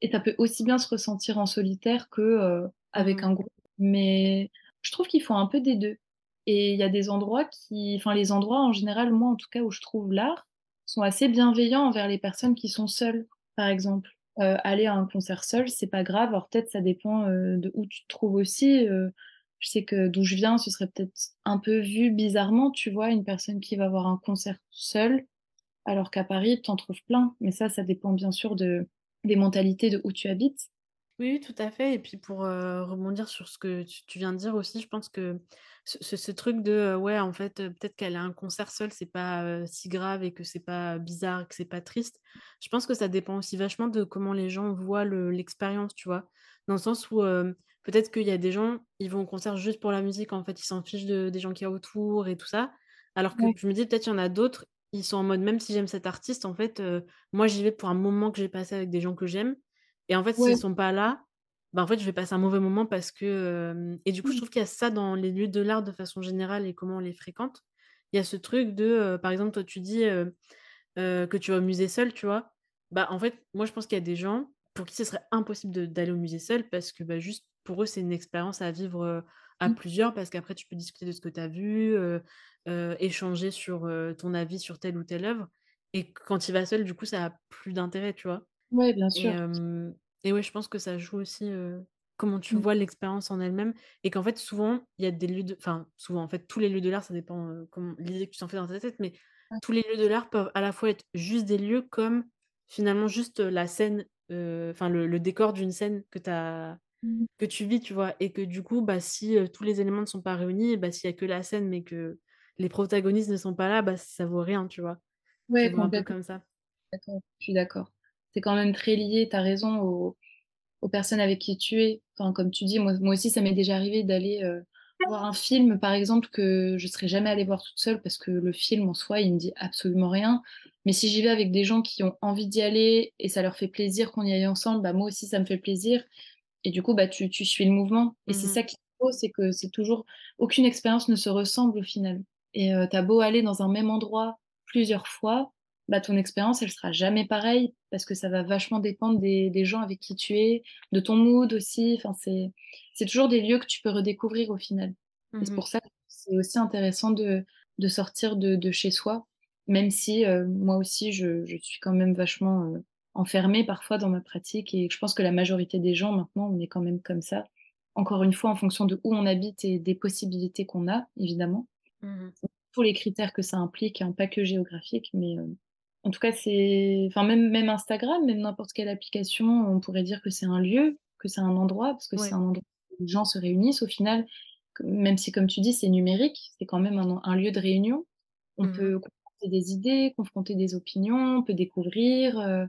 [0.00, 2.70] et ça peut aussi bien se ressentir en solitaire que, heu,
[3.04, 3.48] Mmh avec un groupe.
[3.78, 4.50] Mais
[4.82, 5.98] je trouve qu'il faut un peu des 2
[6.46, 9.48] et il y a des endroits qui enfin, les endroits en général, moi en tout
[9.50, 10.46] cas où je trouve l'art,
[10.86, 13.26] sont assez bienveillants envers les personnes qui sont seules,
[13.56, 14.10] par exemple.
[14.40, 17.70] Heu, aller à un concert seul, c'est pas grave, alors peut-être ça dépend, heu, de
[17.74, 19.12] où tu te trouves aussi, heu
[19.60, 21.12] je sais que d'où je viens, ce serait peut-être
[21.44, 23.10] un peu vu bizarrement, tu vois?
[23.10, 25.26] Une personne qui va voir un concert seule,
[25.86, 27.36] alors qu'à Paris, tu en trouves plein.
[27.40, 28.88] Mais ça, ça dépend bien sûr de
[29.24, 30.68] des mentalités de où tu habites.
[31.22, 34.32] Oui, tout à fait et puis pour, heu, rebondir sur ce que tu tu viens
[34.32, 35.40] de dire aussi, je pense que
[35.84, 38.70] ce ce ce truc de, heu, ouais, en fait, heu, peut-être qu'aller à un concert
[38.72, 42.18] seule, c'est pas, si grave et que c'est pas bizarre, que c'est pas triste.
[42.60, 46.08] Je pense que ça dépend aussi vachement de comment les gens voient le l'expérience, tu
[46.08, 46.30] vois?
[46.66, 47.18] Dans le sens où,
[47.84, 50.44] peut-être qu'il y a des gens, ils vont au concert juste pour la musique, en
[50.44, 52.72] fait, ils s'en fichent de des gens qu'il y a autour et tout ça.
[53.14, 55.22] Alors que Ouais, je me dis peut-être il y en a d'autres, ils sont en
[55.24, 56.82] mode même si j'aime cet artiste, en fait,
[57.32, 59.56] moi j'y vais pour un moment que j'ai passé avec des gens que j'aime
[60.12, 60.56] et en fait, ouais.
[60.56, 61.24] s'ils sont pas là,
[61.72, 64.36] bah, en fait, je vais passer un mauvais moment parce que, et du coup, je
[64.36, 64.38] Mmh.
[64.38, 66.96] trouve qu'il y a ça dans les lieux de l'art de façon générale et comment
[66.96, 67.62] on les fréquente.
[68.12, 70.04] Il y a ce truc de, par exemple, toi, tu dis,
[70.96, 72.52] que tu vas au musée seul, tu vois?
[72.90, 75.22] Bah, en fait, moi, je pense qu'il y a des gens pour qui ce serait
[75.32, 78.70] impossible d'aller au musée seul parce que, bah, juste, pour eux, c'est une expérience à
[78.70, 79.24] vivre,
[79.60, 79.76] à Mmh.
[79.76, 81.96] plusieurs parce qu'après tu peux discuter de ce que tu as vu,
[82.98, 83.88] échanger sur,
[84.18, 85.48] ton avis sur telle ou telle œuvre
[85.94, 88.46] et quand tu y vas seul, du coup, ça a plus d'intérêt, tu vois?
[88.72, 89.36] Ouais, bien Et sûr.
[90.24, 91.50] et ouais, je pense que ça joue aussi,
[92.16, 92.62] comment tu Mmh.
[92.62, 95.88] vois l'expérience en elle-même et qu'en fait, souvent, il y a des lieux de enfin,
[95.96, 98.48] souvent, en fait, tous les lieux de l'art, ça dépend, comment l'idée que tu t'en
[98.48, 99.12] fais dans ta tête, mais
[99.50, 99.60] Ouais.
[99.60, 102.24] tous les lieux de l'art peuvent à la fois être juste des lieux comme
[102.68, 107.46] finalement juste, la scène, enfin le le décor d'une scène que tu as Mmh que
[107.46, 108.14] tu vis, tu vois?
[108.20, 111.10] Et que du coup, bah, si, tous les éléments ne sont pas réunis, bah, s'il
[111.10, 112.20] y a que la scène, mais que
[112.58, 114.98] les protagonistes ne sont pas là, bah, ça vaut rien, tu vois?
[115.48, 116.44] Ouais, un peu complètement comme ça.
[116.92, 117.92] d'accord, je suis d'accord.
[118.34, 120.16] C'est quand même très lié, tu as raison, aux
[120.82, 122.02] aux personnes avec qui tu es.
[122.18, 124.64] Enfin, comme tu dis, moi moi aussi, ça m'est déjà arrivé d'aller, heu,
[125.06, 128.30] voir un film, par exemple, que je serais jamais allée voir toute seule parce que
[128.30, 130.42] le film, en soi, il me dit absolument rien.
[130.84, 133.56] Mais si j'y vais avec des gens qui ont envie d'y aller et ça leur
[133.56, 136.04] fait plaisir qu'on y aille ensemble, bah, moi aussi, ça me fait plaisir
[136.64, 138.78] et du coup, bah, tu tu suis le mouvement et c'est Mmh ça qui est
[139.00, 140.04] beau, c'est que c'est toujours
[140.38, 142.22] aucune expérience ne se ressemble au final.
[142.54, 145.52] et heu, tu as beau aller dans un même endroit plusieurs fois,
[145.88, 149.64] bah, ton expérience, elle sera jamais pareille parce que ça va vachement dépendre des des
[149.64, 150.62] gens avec qui tu es,
[150.92, 152.52] de ton mood aussi, enfin, c'est
[152.94, 154.94] c'est toujours des lieux que tu peux redécouvrir au final
[155.32, 155.62] Mmh c'est mh.
[155.62, 157.44] pour ça que c'est aussi intéressant de
[157.78, 159.26] de sortir de de chez soi,
[159.66, 164.08] même si, heu, moi aussi je je suis quand même vachement, heu, enfermée parfois dans
[164.08, 167.00] ma pratique et je pense que la majorité des gens maintenant, on est quand même
[167.02, 167.44] comme ça.
[167.94, 171.66] Encore une fois, en fonction de où on habite et des possibilités qu'on a, évidemment.
[172.02, 172.32] Mmh.
[172.72, 175.56] Tous les critères que ça implique, hein, pas que géographique, mais heu,
[176.04, 180.22] en tout cas, c'est enfin même même Instagram, même n'importe quelle application, on pourrait dire
[180.22, 183.08] que c'est un lieu, que c'est un endroit, parce que c'est un endroit où les
[183.08, 184.26] gens se réunissent au final,
[184.84, 188.06] même si comme tu dis, c'est numérique, c'est quand même un un lieu de réunion.
[188.58, 188.92] On Mmh mh.
[188.92, 192.68] peut confronter des idées, confronter des opinions, on peut découvrir, heu,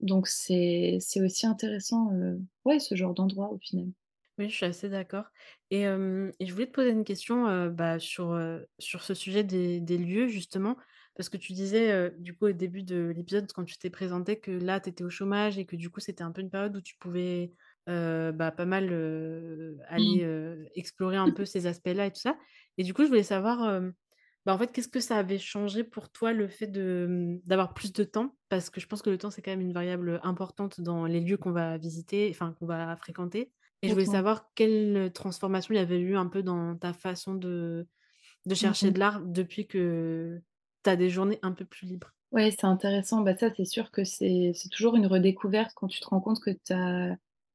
[0.00, 3.88] donc c'est aussi intéressant, heu, ouais, ce genre d'endroit au final.
[4.38, 5.26] Oui, je suis assez d'accord
[5.70, 8.38] et je voulais te poser une question, heu, bah, sur,
[8.78, 10.76] sur ce sujet des des lieux justement,
[11.14, 14.50] parce que tu disais, du coup au début de l'épisode quand tu t'es présentée que
[14.50, 16.80] là tu étais au chômage et que du coup c'était un peu une période où
[16.80, 17.52] tu pouvais,
[17.86, 20.22] bah, pas mal, Mmh.
[20.22, 22.38] aller, explorer un peu ces aspects-là et tout ça
[22.78, 23.80] et du coup je voulais savoir,
[24.46, 27.92] bah, en fait qu'est-ce que ça avait changé pour toi le fait mmh, d'avoir plus
[27.92, 28.36] de temps?
[28.48, 31.20] Parce que je pense que le temps c'est quand même une variable, importante dans les
[31.20, 33.52] lieux qu'on va visiter, enfin qu'on va fréquenter
[33.84, 37.34] et je voulais savoir quelle, transformation il y avait eu un peu dans ta façon
[37.34, 37.86] de
[38.46, 38.92] de Mmh chercher mh.
[38.92, 40.40] de l'art depuis que
[40.82, 42.12] tu as des journées un peu plus libres?
[42.32, 43.20] Ouais, c'est intéressant.
[43.20, 46.50] Bah, ça, c'est sûr que c'est toujours une redécouverte quand tu te rends compte que
[46.50, 46.74] tu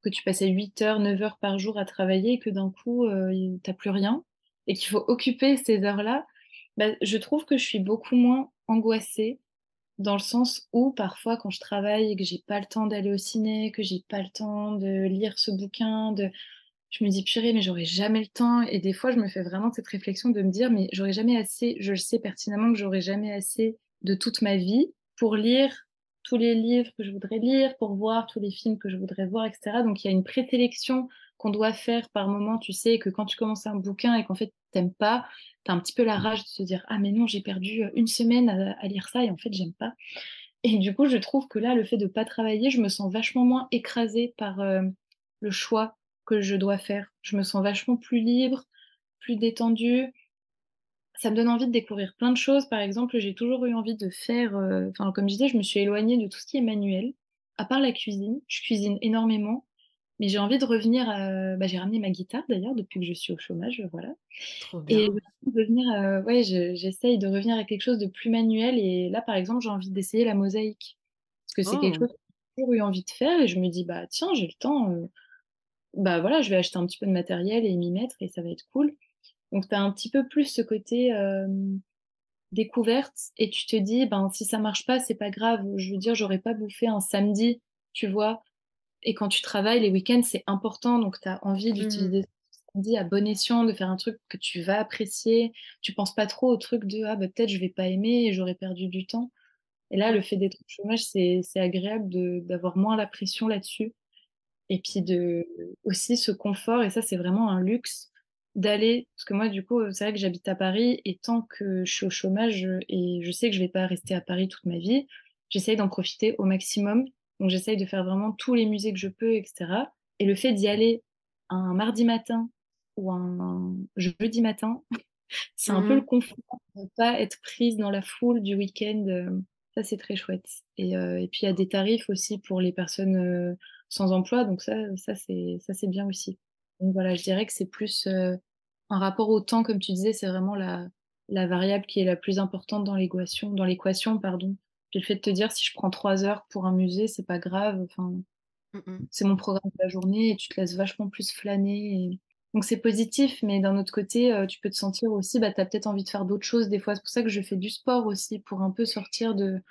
[0.04, 3.10] que tu passais 8 heures, 9 heures par jour à travailler et que d'un coup,
[3.10, 4.24] il tu plus rien
[4.68, 6.26] et qu'il faut occuper ces heures-là.
[6.78, 9.40] Bah, je trouve que je suis beaucoup moins angoissée
[10.00, 13.12] dans le sens où parfois quand je travaille et que j'ai pas le temps d'aller
[13.12, 16.30] au ciné, que j'ai pas le temps de lire ce bouquin, de
[16.90, 19.44] je me dis: «Purée, mais j'aurai jamais le temps» et des fois, je me fais
[19.44, 22.80] vraiment cette réflexion de me dire: «Mais j'aurai jamais assez» je le sais pertinemment que
[22.80, 25.74] j'aurai jamais assez de toute ma vie pour lire
[26.24, 29.28] tous les livres que je voudrais lire, pour voir tous les films que je voudrais
[29.28, 29.84] voir et cetera.
[29.84, 31.08] Donc il y a une présélection
[31.38, 34.36] qu'on doit faire par moment, tu sais, que quand tu commences un bouquin et qu'en
[34.36, 35.26] fait tu aimes pas,
[35.66, 37.84] tu as un petit peu la rage de se dire: «Ah mais non, j'ai perdu,
[37.84, 39.94] heu, 1 semaine à à lire ça et en fait j'aime pas»
[40.64, 43.12] et du coup, je trouve que là, le fait de pas travailler, je me sens
[43.14, 44.94] vachement moins écrasée par, hem,
[45.42, 45.98] le choix
[46.28, 47.14] que je dois faire.
[47.24, 48.66] Je me sens vachement plus libre,
[49.20, 50.14] plus détendue.
[51.20, 52.68] Ça me donne envie de découvrir plein de choses.
[52.70, 54.56] Par exemple, j'ai toujours eu envie de faire,
[54.92, 57.14] enfin, comme je disais, je me suis éloignée de tout ce qui est manuel,
[57.58, 58.42] à part la cuisine.
[58.48, 59.66] Je cuisine énormément,
[60.20, 63.14] mais j'ai envie de revenir, heu, bah, j'ai ramené ma guitare d'ailleurs depuis que je
[63.14, 64.16] suis au chômage, voilà
[64.60, 65.18] Trop et bien.
[65.44, 69.10] de revenir, heu, ouais, je j'essaye de revenir à quelque chose de plus manuel et
[69.10, 70.98] là, par exemple, j'ai envie d'essayer la mosaïque.
[71.48, 72.08] Parce que c'est quelque Oh!
[72.08, 72.16] chose que
[72.58, 74.92] j'ai toujours eu envie de faire et je me dis: «Bah, tiens, j'ai le temps,
[74.94, 75.10] heu,
[75.98, 78.42] bah, voilà, je vais acheter un petit peu de matériel et m'y mettre et ça
[78.44, 78.96] va être cool».
[79.54, 81.14] Donc tu as un petit peu plus ce côté,
[82.52, 85.66] découverte et tu te dis: «Ben, si ça marche pas, c'est pas grave».
[85.78, 87.62] Je veux dire, j'aurais pas bouffé un samedi,
[87.94, 88.44] tu vois?
[89.04, 92.60] Et quand tu travailles, les week-ends, c'est important, donc tu as envie Mmh d'utiliser ce
[92.74, 95.54] samedi à bon escient, de faire un truc que tu vas apprécier.
[95.82, 98.34] Tu penses pas trop au truc de: «Ah bah, peut-être je vais pas aimer et
[98.34, 99.32] j'aurais perdu du temps»
[99.92, 102.10] et là, le fait d'être au chômage, c'est agréable
[102.48, 103.94] d'avoir moins la pression là-dessus
[104.70, 105.46] et puis de
[105.84, 108.12] aussi ce confort et ça, c'est vraiment un luxe
[108.56, 111.86] d'aller parce que moi, du coup, c'est vrai que j'habite à Paris et tant que
[111.86, 114.48] je suis au chômage, heu et je sais que je vais pas rester à Paris
[114.48, 115.08] toute ma vie,
[115.50, 117.06] j'essaye d'en profiter au maximum.
[117.40, 119.94] Donc j'essaye de faire vraiment tous les musées que je peux et cetera.
[120.20, 121.04] Et le fait d'y aller
[121.50, 122.50] un mardi matin
[122.98, 124.84] ou un jeudi matin,
[125.56, 126.38] c'est un peu le Mmh confort
[126.76, 129.44] de pas être prise dans la foule du week-end, heu,
[129.76, 130.48] ça c'est très chouette.
[130.78, 133.58] Et heu et puis il y a des tarifs aussi pour les personnes,
[133.90, 136.40] sans emploi donc ça ça c'est ça c'est bien aussi.
[136.82, 138.08] Donc voilà, je dirais que c'est plus,
[138.90, 140.88] un rapport au temps comme tu disais, c'est vraiment la
[141.30, 144.56] la variable qui est la plus importante dans l'équation dans l'équation, pardon.
[144.92, 147.26] Puis le fait de te dire: «Si je prends 3 heures pour un musée, c'est
[147.26, 148.14] pas grave», enfin,
[149.12, 152.20] c'est mon programme de la journée et tu te laisses vachement plus flâner et
[152.56, 155.62] donc c'est positif, mais d'un autre côté, heu, tu peux te sentir aussi, bah, tu
[155.62, 156.96] as peut-être envie de faire d'autres choses des fois.
[156.96, 159.62] C'est pour ça que je fais du sport aussi, pour un peu sortir de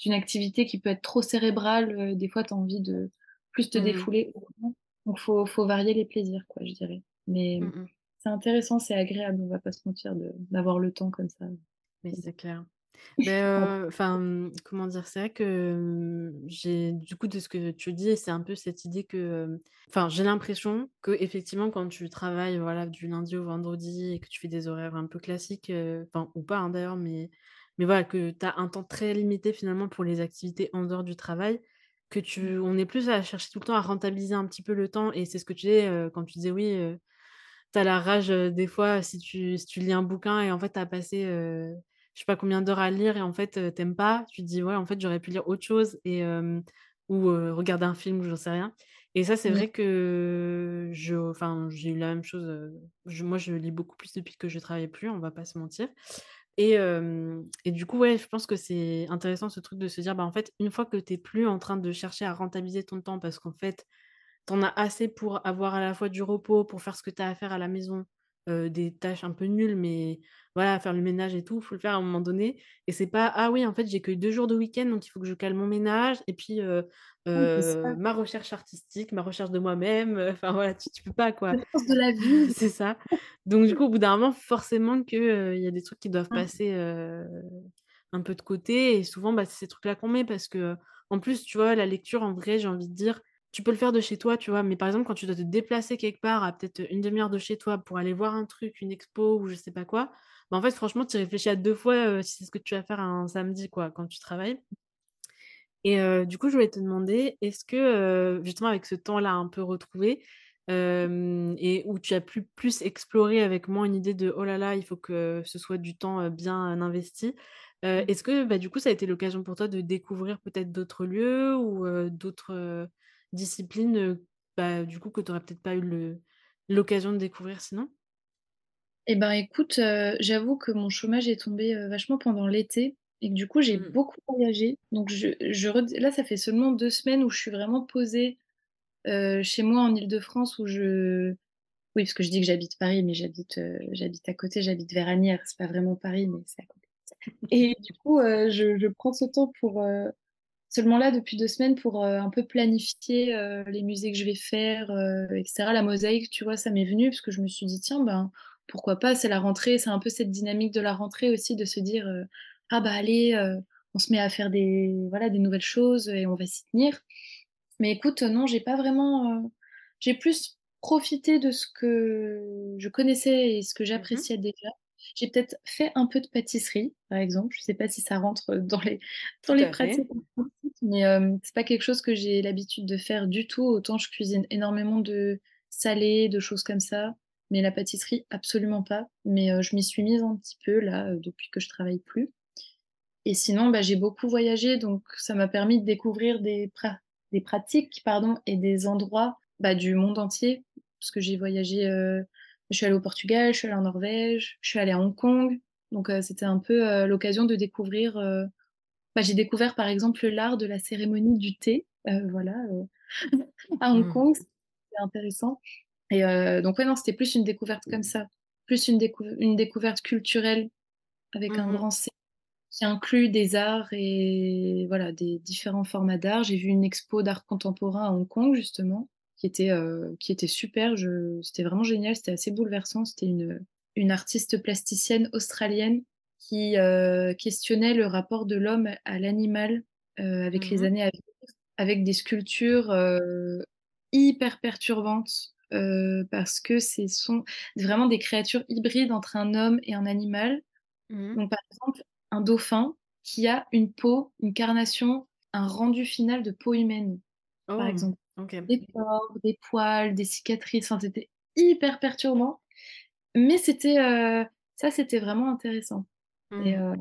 [0.00, 3.10] d'une activité qui peut être trop cérébrale, heu, des fois tu as envie de
[3.52, 4.32] plus te Mmh défouler
[5.06, 7.02] donc faut faut varier les plaisirs quoi, je dirais.
[7.28, 7.88] Mais Mmh mh.
[8.18, 10.14] c'est intéressant, c'est agréable, on va pas se mentir
[10.50, 11.46] d'avoir le temps comme ça.
[12.04, 12.64] Mais c'est clair.
[13.26, 15.06] Heu, enfin, comment dire?
[15.08, 18.84] C'est vrai que, j'ai du coup, de ce que tu dis, c'est un peu cette
[18.86, 24.12] idée que, hem, enfin, j'ai l'impression qu'effectivement, quand tu travailles, voilà, du lundi au vendredi
[24.14, 26.96] et que tu fais des horaires un peu classiques, heu, enfin, ou pas, hein, d'ailleurs,
[26.96, 27.30] mais
[27.78, 31.04] mais voilà, que tu as un temps très limité, finalement, pour les activités en dehors
[31.04, 31.60] du travail,
[32.12, 34.74] que tu on est plus à chercher tout le temps à rentabiliser un petit peu
[34.74, 36.98] le temps et c'est ce que tu disais, heu, quand tu disais: «Oui, heu»
[37.76, 40.58] as la rage, heu, des fois si tu si tu lis un bouquin et en
[40.58, 43.72] fait tu as passé, je sais pas combien d'heures à lire et en fait, heu,
[43.74, 46.22] tu aimes pas, tu te dis: «Ouais, en fait, j'aurais pu lire autre chose» et
[47.08, 48.74] ou, regarder un film ou j'en sais rien
[49.14, 49.52] et ça, c'est Mmh.
[49.52, 52.72] vrai que je enfin, j'ai eu la même chose,
[53.06, 55.58] je moi, je lis beaucoup plus depuis que je travaille plus, on va pas se
[55.58, 55.88] mentir
[56.58, 60.24] et du coup, ouais, je pense que c'est intéressant ce truc de se dire: «Bah,
[60.24, 63.00] en fait, une fois que tu es plus en train de chercher à rentabiliser ton
[63.00, 63.86] temps parce qu'en fait,
[64.46, 67.10] tu en as assez pour avoir à la fois du repos, pour faire ce que
[67.10, 68.06] tu as à faire à la maison,
[68.48, 70.20] des tâches un peu nulles, mais
[70.54, 73.06] voilà, faire le ménage et tout, faut le faire à un moment donné et c'est
[73.06, 75.26] pas: «Ah oui, en fait, j'ai que 2 jours de week-end, donc il faut que
[75.26, 76.60] je cale mon ménage et puis,
[77.26, 81.56] ma recherche artistique, ma recherche de moi-même», enfin voilà, tu tu peux pas quoi.
[81.88, 82.48] De la vie.
[82.48, 82.98] C'est ça.
[83.46, 86.10] Donc du coup, au bout d'un moment, forcément que, il y a des trucs qui
[86.10, 86.32] doivent Mmh.
[86.32, 86.72] passer,
[88.12, 90.76] un peu de côté et souvent, bah, c'est ces trucs-là qu'on met parce que,
[91.10, 93.20] en plus, tu vois, la lecture, en vrai, j'ai envie de dire,
[93.52, 94.62] tu peux le faire de chez toi, tu vois?
[94.62, 97.30] Mais par exemple, quand tu dois te déplacer quelque part à peut-être, une demi heure
[97.30, 100.12] de chez toi pour aller voir un truc, une expo ou je sais pas quoi,
[100.50, 102.74] bah, en fait, franchement, tu réfléchis à 2 fois, heu, si c'est ce que tu
[102.74, 104.60] vas faire un samedi, quoi, quand tu travailles.
[105.84, 107.76] Et heu, du coup, je voulais te demander, est-ce que,
[108.38, 110.22] heu, justement avec ce temps-là un peu retrouvé,
[110.68, 114.74] et où tu as pu plus explorer avec moins une idée de: «Oh là là,
[114.76, 117.34] il faut que ce soit du temps, bien, investi»,
[117.84, 120.70] heu, est-ce que, bah, du coup, ça a été l'occasion pour toi de découvrir peut-être
[120.72, 122.88] d'autres lieux ou d'autres,
[123.32, 124.26] disciplines, heu,
[124.56, 126.18] bah, du coup, que tu aurais peut-être pas eu
[126.68, 127.90] l'occasion de découvrir sinon?
[129.06, 133.28] Et ben, écoute, heu, j'avoue que mon chômage est tombé, heu, vachement pendant l'été et
[133.28, 133.92] que du coup, j'ai Mmh.
[133.92, 134.78] beaucoup voyagé.
[134.92, 138.38] Donc je je red là, ça fait seulement 2 semaines où je suis vraiment posée,
[139.42, 141.34] chez moi en Île-de-France où je
[141.96, 143.60] oui, parce que je dis que j'habite Paris, mais j'habite,
[143.92, 145.42] j'habite à côté, j'habite vers Asnières.
[145.46, 146.88] C'est pas vraiment Paris, mais c'est à côté.
[147.50, 149.84] Et du coup, je je prends ce temps pour,
[150.72, 154.24] seulement là, depuis 2 semaines pour, heu, un peu planifier, heu, les musées que je
[154.24, 155.72] vais faire, heu et cetera.
[155.72, 158.30] La mosaïque, tu vois, ça m'est venu parce que je me suis dit: «Tiens, ben,
[158.68, 161.64] pourquoi pas?» c'est la rentrée, c'est un peu cette dynamique de la rentrée aussi de
[161.64, 162.06] se dire,
[162.70, 163.36] «Ah bah, allez,
[163.94, 167.00] on se met à faire des voilà, des nouvelles choses et on va s'y tenir».
[167.80, 169.50] Mais écoute, non, j'ai pas vraiment,
[170.00, 174.22] j'ai plus profité de ce que je connaissais et ce que Mmh mh.
[174.22, 174.68] j'appréciais déjà.
[175.14, 177.54] J'ai peut-être fait un peu de pâtisserie, par exemple.
[177.58, 179.00] Je sais pas si ça rentre, dans les
[179.46, 180.08] dans les pratiques
[180.82, 183.64] mais hem, c'est pas quelque chose que j'ai l'habitude de faire du tout.
[183.64, 185.40] Autant je cuisine énormément de
[185.70, 187.14] salé, de choses comme ça,
[187.50, 189.06] mais la pâtisserie, absolument pas.
[189.24, 192.32] Mais je m'y suis mise un petit peu là, depuis que je travaille plus.
[193.24, 196.98] Et sinon, bah, j'ai beaucoup voyagé, donc ça m'a permis de découvrir des pra
[197.30, 200.64] des pratiques, pardon et des endroits, bah, du monde entier.
[201.00, 201.86] Parce que j'ai voyagé,
[202.72, 205.14] je suis allée au Portugal, je suis allée en Norvège, je suis allée à Hong
[205.16, 205.60] Kong.
[205.92, 208.46] Donc heu, c'était un peu, heu, l'occasion de découvrir, heu,
[209.16, 211.86] bah, j'ai découvert, par exemple, l'art de la cérémonie du thé,
[212.30, 212.54] voilà,
[213.80, 214.08] à Hong Mmh.
[214.08, 215.60] Kong, c'était intéressant
[216.10, 216.22] et
[216.62, 218.28] donc ouais, non, c'était plus une découverte comme ça,
[218.66, 220.70] plus une découv une découverte culturelle
[221.34, 221.78] avec un Mmh mh.
[221.78, 222.10] grand C.
[222.70, 226.44] Qui inclut des arts et voilà, des différents formats d'art.
[226.44, 229.08] J'ai vu une expo d'art contemporain à Hong Kong justement,
[229.42, 230.96] qui était, heu, qui était super.
[230.96, 233.04] Je c'était vraiment génial, c'était assez bouleversant.
[233.04, 233.64] C'était une,
[233.96, 236.04] une artiste plasticienne australienne
[236.38, 239.82] qui, heu, questionnait le rapport de l'homme à l'animal,
[240.20, 240.86] heu, avec Mmh les mh.
[240.86, 241.22] années à venir,
[241.78, 242.92] avec des sculptures,
[244.12, 245.54] hyper perturbantes,
[246.30, 247.44] parce que ce sont
[247.76, 250.62] vraiment des créatures hybrides entre un homme et un animal.
[251.10, 256.42] Mmh Donc, par exemple, un dauphin qui a une peau, une carnation, un rendu final
[256.42, 257.20] de peau humaine,
[257.76, 257.88] par Oh!
[257.88, 258.18] exemple.
[258.68, 262.60] Des pores, des poils, des cicatrices, enfin, c'était hyper perturbant,
[263.36, 266.06] mais c'était, heu, ça, c'était vraiment intéressant
[266.58, 266.78] et Mmh.
[266.78, 266.94] heu,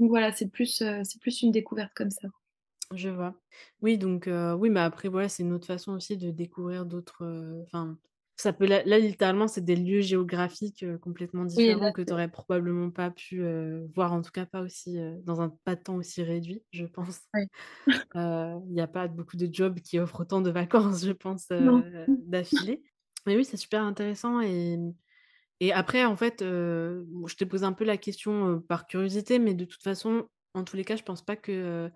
[0.00, 2.28] donc voilà, c'est plus, heu, c'est plus une découverte comme ça.
[2.92, 3.40] Je vois.
[3.82, 7.96] Oui, donc oui, mais après, voilà, c'est une autre façon aussi de découvrir d'autres, enfin,
[8.40, 12.12] ça peut là là, littéralement, c'est des lieux géographiques, heu, complètement Oui, différents que tu
[12.12, 15.50] c'est aurais probablement pas pu, heu, voir, en tout cas pas aussi, heu, dans un
[15.64, 17.20] pas de temps aussi réduit, je pense.
[18.14, 21.48] il y a pas beaucoup de jobs qui offrent autant de vacances, je pense,
[22.18, 22.82] d'affilée.
[23.26, 24.78] Mais oui, c'est super intéressant et
[25.60, 29.64] et après, en fait, je t'ai posé un peu la question, par curiosité, mais de
[29.66, 31.90] toute façon, en tous les cas, je pense pas que,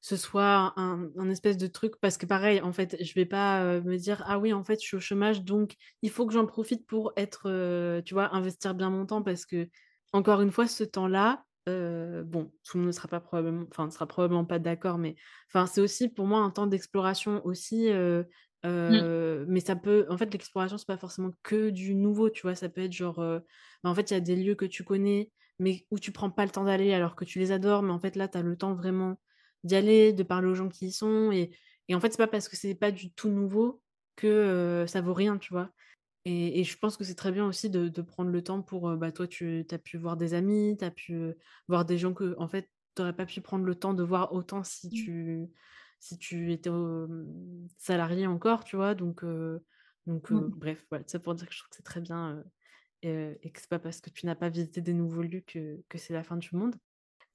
[0.00, 3.64] ce soit un un espèce de truc parce que pareil, en fait, je vais pas,
[3.64, 6.32] heu, me dire: «Ah oui, en fait, je suis au chômage, donc il faut que
[6.34, 9.68] j'en profite pour être, heu», tu vois, investir bien mon temps parce que
[10.12, 13.86] encore une fois, ce temps-là, heu, bon, tout le monde ne sera pas probablement enfin,
[13.86, 15.16] ne sera probablement pas d'accord, mais
[15.50, 17.88] enfin, c'est aussi pour moi un temps d'exploration aussi,
[18.88, 19.08] Mmh.
[19.48, 22.54] Mais ça peut en fait, l'exploration, c'est pas forcément que du nouveau, tu vois?
[22.54, 25.30] Ça peut être genre, bah, en fait, il y a des lieux que tu connais,
[25.58, 27.98] mais où tu prends pas le temps d'aller alors que tu les adores, mais en
[28.00, 29.20] fait, là, tu as le temps vraiment
[29.64, 31.50] d'y aller, de parler aux gens qui y sont et
[31.88, 33.82] et en fait, c'est pas parce que c'est pas du tout nouveau
[34.16, 35.70] que, ça vaut rien, tu vois?
[36.26, 39.10] et, je pense que c'est très bien aussi de, de prendre le temps pour, bah,
[39.12, 41.34] toi, tu as pu voir des amis, tu as pu
[41.68, 44.34] voir des gens que, en fait, tu n'aurais pas pu prendre le temps de voir
[44.34, 44.90] autant si Mmh.
[44.90, 45.46] tu,
[46.00, 46.70] si tu étais
[47.78, 48.94] salarié encore, tu vois.
[48.94, 49.24] Donc,
[50.06, 50.48] donc Mmh.
[50.48, 52.44] bref, voilà, ça pour dire que je trouve que c'est très bien
[53.02, 55.80] et, et que c'est pas parce que tu n'as pas visité des nouveaux lieux que,
[55.88, 56.74] que c'est la fin du monde.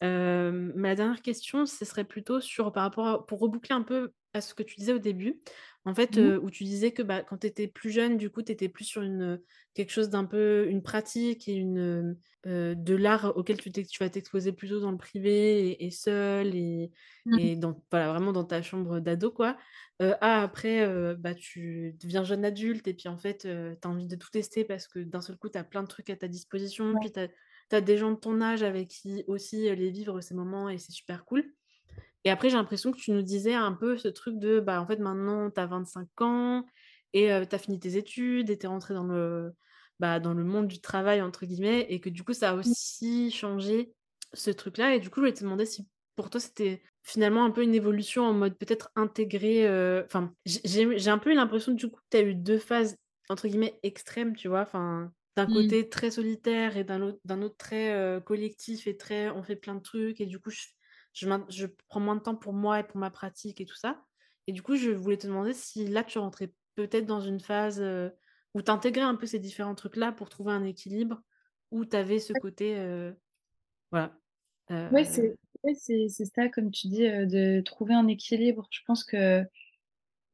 [0.04, 4.42] Ma dernière question, ce serait plutôt sur par rapport à pour reboucler un peu à
[4.42, 5.42] ce que tu disais au début,
[5.86, 6.34] en fait, Mmh.
[6.42, 8.84] où tu disais que, bah, quand tu étais plus jeune, du coup, tu étais plus
[8.86, 9.40] sur une,
[9.76, 14.80] quelque chose d'un peu une pratique et une, de l'art auquel tu vas t'exposer plutôt
[14.80, 16.92] dans le privé et et seule et
[17.26, 17.38] Mmh.
[17.38, 19.58] et dans voilà, vraiment dans ta chambre d'ado, quoi.
[20.00, 24.16] À après, bah, tu deviens jeune adulte et puis, en fait, tu as envie de
[24.16, 26.98] tout tester parce que d'un seul coup, tu as plein de trucs à ta disposition,
[26.98, 27.00] Ouais.
[27.00, 27.28] puis tu as
[27.70, 30.78] tu as des gens de ton âge avec qui aussi, les vivre ces moments et
[30.78, 31.54] c'est super cool.
[32.26, 34.88] Et après, j'ai l'impression que tu nous disais un peu ce truc de, bah, en
[34.88, 36.66] fait, maintenant, tu as 25 ans
[37.14, 39.54] et heu, tu as fini tes études et tu es rentrée dans le,
[40.00, 42.74] bah, dans le «monde du travail» entre guillemets et que du coup, ça a Mmh.
[42.76, 43.94] aussi changé
[44.34, 47.52] ce truc-là et du coup, je voulais te demander si pour toi, c'était finalement un
[47.52, 49.68] peu une évolution en mode peut-être intégré,
[50.06, 52.98] enfin, j'ai un peu eu l'impression du coup que tu as eu 2 phases
[53.30, 54.62] entre guillemets «extrêmes», tu vois?
[54.62, 55.74] Enfin, d'un Mmh.
[55.74, 59.76] côté très solitaire et d'un autre d'un autre très, collectif et très on fait plein
[59.76, 60.62] de trucs et du coup, je
[61.14, 63.76] je m'in je prends moins de temps pour moi et pour ma pratique et tout
[63.76, 64.06] ça.
[64.48, 67.82] Et du coup, je voulais te demander si là, tu rentrais peut-être dans une phase,
[68.54, 71.22] où tu intégrais un peu ces différents trucs-là pour trouver un équilibre,
[71.72, 73.16] où tu avais ce côté, heu,
[73.92, 74.18] voilà,
[74.92, 78.68] Ouais, c'est ouais, c'est c'est ça, comme tu dis, de trouver un équilibre.
[78.72, 79.44] Je pense que,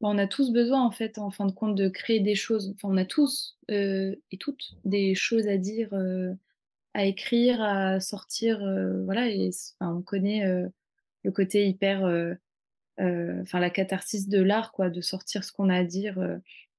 [0.02, 2.74] on a tous besoin, en fait, en fin de compte, de créer des choses.
[2.76, 6.38] Enfin, on a tous, heu, et toutes des choses à dire, heu,
[6.95, 10.43] à écrire, à sortir, heu, voilà et enfin, on connaît,
[11.24, 12.06] le côté hyper,
[12.97, 16.20] enfin, la catharsis de l'art, quoi, de sortir ce qu'on a à dire,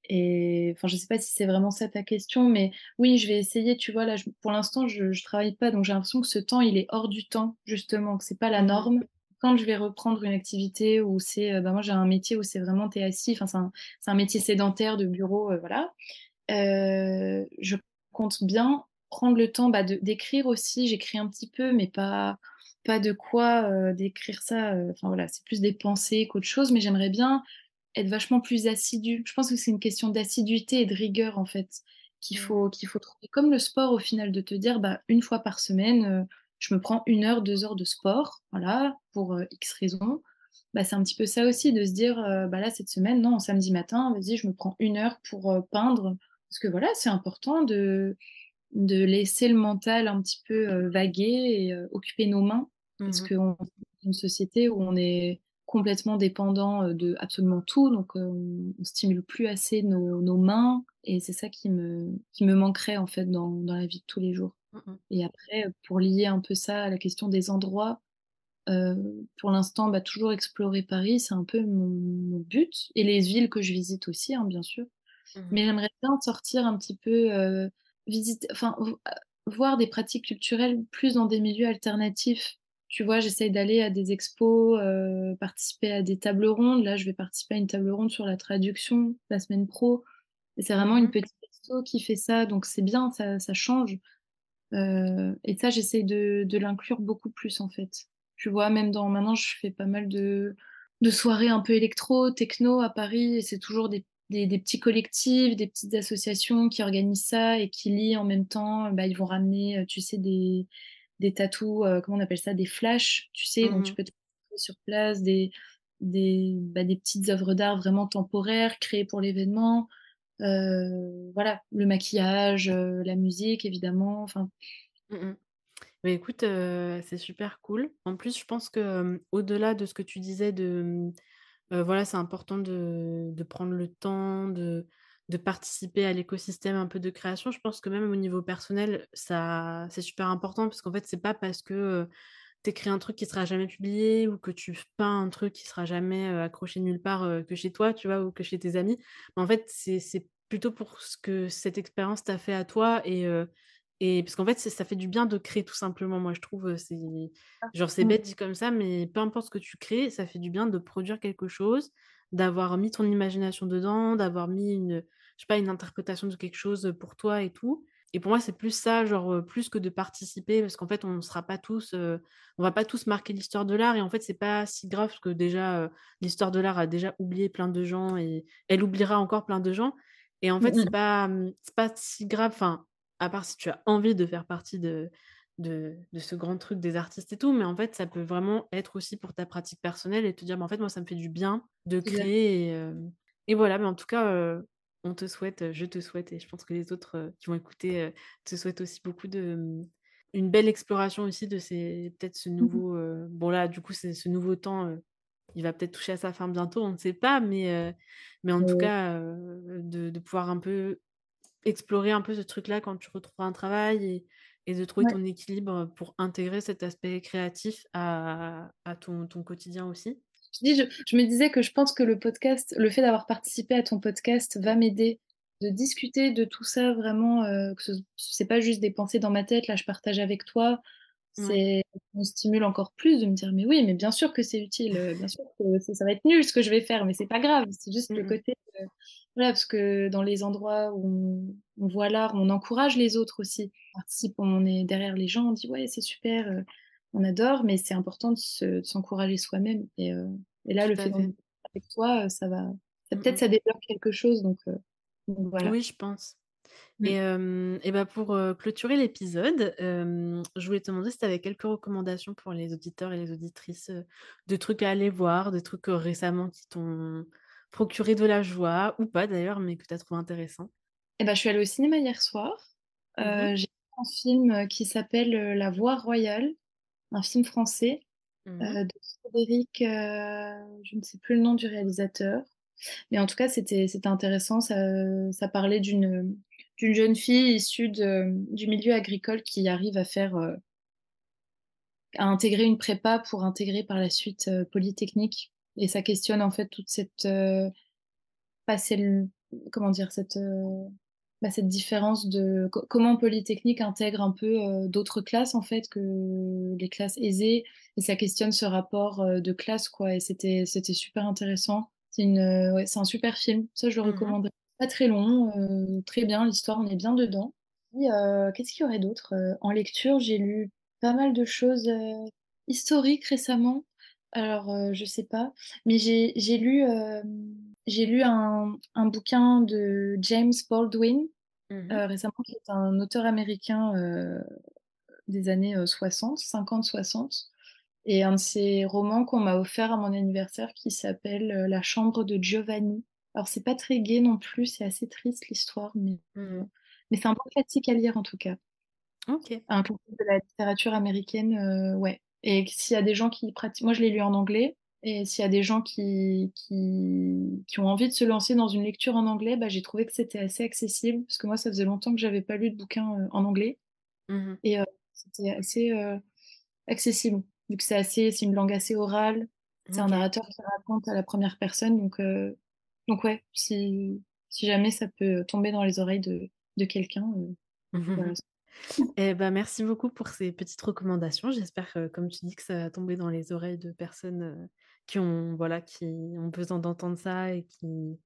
[0.09, 3.39] et enfin, je sais pas si c'est vraiment ça ta question, mais oui, je vais
[3.39, 4.05] essayer, tu vois?
[4.07, 6.77] Là, je pour l'instant, je je travaille pas, donc j'ai l'impression que ce temps, il
[6.79, 8.91] est hors du temps, justement, que c'est pas la mmh mh.
[8.97, 9.05] norme.
[9.41, 12.43] Quand je vais reprendre une activité où c'est, heu, bah, moi, j'ai un métier où
[12.43, 15.93] c'est vraiment tu es assis, enfin, c'est un métier sédentaire de bureau, heu, voilà.
[16.51, 17.77] Heu, je
[18.13, 20.89] compte bien prendre le temps, bah, de d'écrire aussi.
[20.89, 22.39] J'écris un petit peu, mais pas
[22.85, 27.11] pas de quoi, d'écrire ça, enfin, voilà, c'est plus des pensées qu'autre chose, mais j'aimerais
[27.11, 27.43] bien
[27.97, 29.23] être vachement plus assidue.
[29.27, 31.69] Je pense que c'est une question d'assiduité et de rigueur, en fait,
[32.21, 32.41] qu'il Mmh.
[32.41, 33.29] faut qu'il faut trouver.
[33.33, 36.27] Comme le sport, au final, de te dire: «Bah, 1 fois par semaine,
[36.61, 40.23] je me prends 1 heure, 2 heures de sport, voilà, pour, heu, X raisons».
[40.75, 43.23] Bah, c'est un petit peu ça aussi, de se dire, heu: «Bah, là, cette semaine,
[43.23, 46.17] non, samedi matin, vas-y, je me prends 1 heure pour, heu, peindre».
[46.51, 48.17] Parce que, voilà, c'est important de
[48.75, 51.25] de laisser le mental un petit peu, vaguer
[51.69, 52.69] et occuper nos mains.
[53.07, 53.31] Parce Mmh mh.
[53.31, 53.67] qu'on dans
[54.05, 59.47] une société où on est complètement dépendant, de absolument tout, donc on on stimule plus
[59.49, 63.51] assez nos nos mains et c'est ça qui me qui me manquerait, en fait, dans
[63.51, 64.55] dans la vie de tous les jours.
[64.73, 65.01] Mmh mh.
[65.11, 68.03] Et après, pour lier un peu ça à la question des endroits,
[69.39, 73.51] pour l'instant, bah, toujours explorer Paris, c'est un peu mon mon but et les villes
[73.51, 74.87] que je visite aussi, hein, bien sûr.
[75.35, 75.53] Mmh mh.
[75.53, 77.31] Mais j'aimerais bien sortir un petit peu,
[78.09, 78.77] visiter enfin,
[79.47, 82.57] voir des pratiques culturelles plus dans des milieux alternatifs.
[82.89, 83.21] Tu vois?
[83.21, 84.81] J'essaye d'aller à des expos,
[85.41, 86.85] participer à des tables rondes.
[86.85, 90.05] Là, je vais participer à une table ronde sur la traduction la semaine pro
[90.59, 91.13] et c'est vraiment Mmh une mh.
[91.13, 93.99] petite asso qui fait ça, donc c'est bien, ça ça change.
[94.73, 98.07] Heu et ça, j'essaye de de l'inclure beaucoup plus, en fait.
[98.37, 98.71] Tu vois?
[98.71, 100.57] Même dans maintenant, je fais pas mal de
[101.03, 104.81] de soirées un peu électro, techno à Paris et c'est toujours des des des petits
[104.81, 108.93] collectifs, des petites associations qui organisent ça et qui lient en même temps.
[108.93, 110.67] Bah, ils vont ramener, heu, tu sais, des
[111.21, 112.55] des tatous, heu, comment on appelle ça?
[112.55, 113.71] Des flashs, tu sais?
[113.71, 113.97] Donc Mmh tu mh.
[113.97, 114.11] peux te
[114.57, 115.51] sur place, des
[116.01, 119.89] des, bah, des petites œuvres d'art vraiment temporaires créées pour l'événement.
[120.43, 124.51] Heu, voilà, le maquillage, heu, la musique évidemment, enfin
[125.11, 125.37] Mmh mh.
[126.05, 127.93] Mais écoute, heu, c'est super cool.
[128.07, 131.13] En plus, je pense que, au-delà de ce que tu disais de,
[131.73, 134.89] mmh, voilà, c'est important de de prendre le temps de
[135.31, 137.51] de participer à l'écosystème un peu de création.
[137.53, 141.19] Je pense que même au niveau personnel, ça c'est super important parce qu'en fait, c'est
[141.23, 142.09] pas parce que,
[142.61, 145.53] heu, tu écris un truc qui sera jamais publié ou que tu peins un truc
[145.55, 148.23] qui sera jamais, accroché nulle part, que chez toi, tu vois?
[148.25, 148.99] Ou que chez tes amis.
[149.37, 153.27] En fait, c'est c'est plutôt pour ce que cette expérience t'a fait à toi et
[154.01, 156.19] et parce qu'en fait, ça fait du bien de créer tout simplement.
[156.21, 157.33] Moi, je trouve, c'est
[157.75, 160.39] genre, c'est bête dit comme ça, mais peu importe ce que tu crées, ça fait
[160.39, 161.91] du bien de produire quelque chose,
[162.33, 165.05] d'avoir mis ton imagination dedans, d'avoir mis une
[165.37, 168.41] je sais pas, une interprétation de quelque chose, pour toi et tout et pour moi,
[168.41, 171.59] c'est plus ça, genre, plus que de participer parce qu'en fait, on ne sera pas
[171.59, 172.23] tous, heu,
[172.59, 173.97] on va pas tous marquer l'histoire de l'art.
[173.97, 175.91] Et en fait, c'est pas si grave parce que déjà,
[176.21, 179.73] l'histoire de l'art a déjà oublié plein de gens et elle oubliera encore plein de
[179.73, 179.95] gens.
[180.43, 182.87] Et en fait, c'est pas, mmh, pas si grave, enfin,
[183.21, 185.11] à part si tu as envie de faire partie de
[185.59, 188.67] de de ce grand truc des artistes et tout, mais en fait, ça peut vraiment
[188.73, 191.07] être aussi pour ta pratique personnelle et te dire: «Bah, en fait, moi, ça me
[191.07, 192.75] fait du bien de créer»
[193.47, 194.61] et voilà, mais en tout cas,
[195.05, 198.13] on te souhaite, je te souhaite et je pense que les autres, qui vont écouter,
[198.45, 199.83] te souhaitent aussi beaucoup de,
[200.35, 202.97] une belle exploration aussi de ces peut-être ce Mmh nouveau,
[203.31, 204.97] bon là, du coup, c'est ce nouveau temps,
[205.57, 208.77] il va peut-être toucher à sa fin bientôt, on ne sait pas, mais en tout
[208.77, 211.01] cas, de de pouvoir un peu
[211.65, 214.27] explorer un peu ce truc-là quand tu retrouveras un travail et
[214.67, 215.13] et de trouver Ouais.
[215.13, 220.23] ton équilibre, pour intégrer cet aspect créatif à à ton ton quotidien aussi.
[220.55, 223.27] Je dis je je me disais que je pense que le podcast, le fait d'avoir
[223.27, 225.21] participé à ton podcast va m'aider,
[225.63, 227.45] de discuter de tout ça vraiment,
[227.77, 230.81] que ce c'est pas juste des pensées dans ma tête, là je partage avec toi.
[231.35, 231.83] C'est
[232.15, 234.97] me stimule encore plus de me dire: «Mais oui, mais bien sûr que c'est utile,
[234.99, 237.27] heu, bien sûr que ça va être nul ce que je vais faire, mais c'est
[237.27, 237.67] pas grave».
[237.73, 238.37] C'est juste Mmh le mh.
[238.37, 238.55] côté,
[239.37, 243.41] voilà, parce que dans les endroits où on on voit l'art, on encourage les autres
[243.41, 243.73] aussi.
[243.95, 246.65] On participe, on est derrière les gens, on dit: «Ouais, c'est super, heu,
[247.15, 250.13] on adore», mais c'est important de se de s'encourager soi-même et
[250.69, 251.35] et là, Tout le fait fait.
[251.75, 252.73] avec toi, heu, ça va
[253.11, 253.41] ça peut-être mh.
[253.41, 254.79] ça débloque quelque chose donc heu,
[255.29, 255.73] donc voilà.
[255.73, 256.37] Oui, je pense
[257.05, 261.63] et hem et bah, pour, clôturer l'épisode, je voulais te demander si tu avais quelques
[261.63, 263.91] recommandations pour les auditeurs et les auditrices,
[264.49, 267.27] de trucs à aller voir, de trucs, récemment qui t'ont
[267.73, 270.71] procuré de la joie ou pas d'ailleurs, mais que tu as trouvé intéressant?
[271.19, 272.57] Et bah, je suis allée au cinéma hier soir.
[273.19, 273.51] Mmh mh.
[273.51, 276.55] Heu, j'ai vu un film, qui s'appelle, La Voie royale,
[277.13, 278.01] un film français,
[278.47, 278.77] Mmh mh.
[278.77, 278.91] heu, de
[279.23, 282.43] Frédéric, heu, je ne sais plus le nom du réalisateur.
[283.11, 284.61] Mais en tout cas, c'était intéressant.
[284.61, 284.77] Ça,
[285.33, 286.37] ça parlait d'une,
[286.81, 290.59] jeune fille issue de du milieu agricole qui arrive à faire, heu
[292.17, 296.67] à intégrer une prépa pour intégrer par la suite, Polytechnique et ça questionne en fait
[296.69, 297.27] toute cette,
[298.67, 299.29] pas celle
[299.73, 300.13] comment dire?
[300.13, 300.39] Cette,
[301.43, 305.89] bah, cette différence de co comment Polytechnique intègre un peu, heu, d'autres classes en fait
[305.89, 307.65] que les classes aisées
[307.97, 311.91] et ça questionne ce rapport, heu, de classe quoi et c'était c'était super intéressant.
[312.11, 314.51] C'est une, heu, ouais, c'est un super film, ça je le recommanderais.
[314.79, 317.53] Pas très long, très bien, l'histoire, on est bien dedans.
[317.95, 319.35] Qu'est-ce qu'il y aurait d'autre?
[319.61, 320.71] En lecture, j'ai lu
[321.01, 321.91] pas mal de choses,
[322.69, 323.85] historiques récemment.
[324.33, 325.53] Alors, je sais pas,
[325.87, 326.85] mais j'ai j'ai lu,
[327.87, 331.29] j'ai lu un un bouquin de James Baldwin,
[331.71, 331.93] Mmh mh.
[331.93, 334.43] heu, récemment, qui est un auteur américain, heu,
[335.29, 337.51] des années, heu, 60, 50-60
[338.07, 342.25] et un de ses romans qu'on m'a offert à mon anniversaire qui s'appelle, La chambre
[342.25, 343.05] de Giovanni.
[343.35, 346.71] Alors c'est pas très gai non plus, c'est assez triste l'histoire, mais Mmh heu, mh.
[347.11, 348.57] mais c'est un bon classique à lire en tout cas.
[349.29, 349.63] OK.
[349.69, 353.85] Un classique de la littérature américaine, ouais et s'il y a des gens qui prati
[353.85, 357.81] moi je l'ai lu en anglais et s'il y a des gens qui qui qui
[357.81, 360.39] ont envie de se lancer dans une lecture en anglais, bah, j'ai trouvé que c'était
[360.41, 363.29] assez accessible parce que moi ça faisait longtemps que j'avais pas lu de bouquin, heu,
[363.33, 363.79] en anglais
[364.29, 364.61] Mmh mh.
[364.65, 364.85] et heu,
[365.15, 366.21] c'était assez, heu,
[366.89, 367.43] accessible.
[367.71, 369.49] Vu que c'est assez c'est une langue assez orale,
[369.91, 372.21] c'est un narrateur qui raconte à la 1re personne donc
[373.09, 377.57] donc ouais, si si jamais ça peut tomber dans les oreilles de de quelqu'un, heu,
[378.17, 378.35] voilà.
[379.17, 381.51] Et bah, merci beaucoup pour ces petites recommandations.
[381.53, 384.69] J'espère que, comme tu dis, que ça va tomber dans les oreilles de personnes,
[385.11, 388.19] qui ont voilà, qui ont besoin d'entendre ça et qui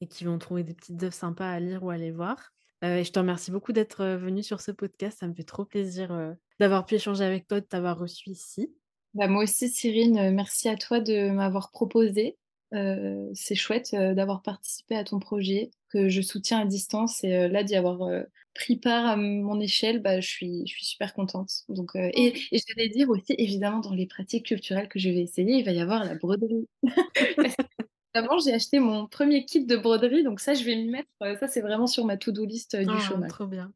[0.00, 2.52] et qui vont trouver des petites œuvres sympas à lire ou à aller voir.
[2.84, 5.18] Heu et je te remercie beaucoup d'être, heu, venue sur ce podcast.
[5.20, 8.74] Ça me fait trop plaisir, heu, d'avoir pu échanger avec toi, de t'avoir reçue ici.
[9.14, 12.38] Bah, moi aussi Cyrine, merci à toi de m'avoir proposé.
[12.72, 17.64] C'est chouette, d'avoir participé à ton projet que je soutiens à distance et heu, là
[17.64, 21.50] d'y avoir, heu, pris part à mon échelle, bah, je suis je suis super contente
[21.68, 25.20] donc heu et et j'allais dire aussi évidemment dans les pratiques culturelles que je vais
[25.22, 26.68] essayer, il va y avoir la broderie.
[28.14, 31.08] Qu'avant j'ai acheté mon 1er kit de broderie donc ça je vais m'y mettre,
[31.40, 33.30] ça c'est vraiment sur ma to do list, du chômage.
[33.30, 33.72] trop bien.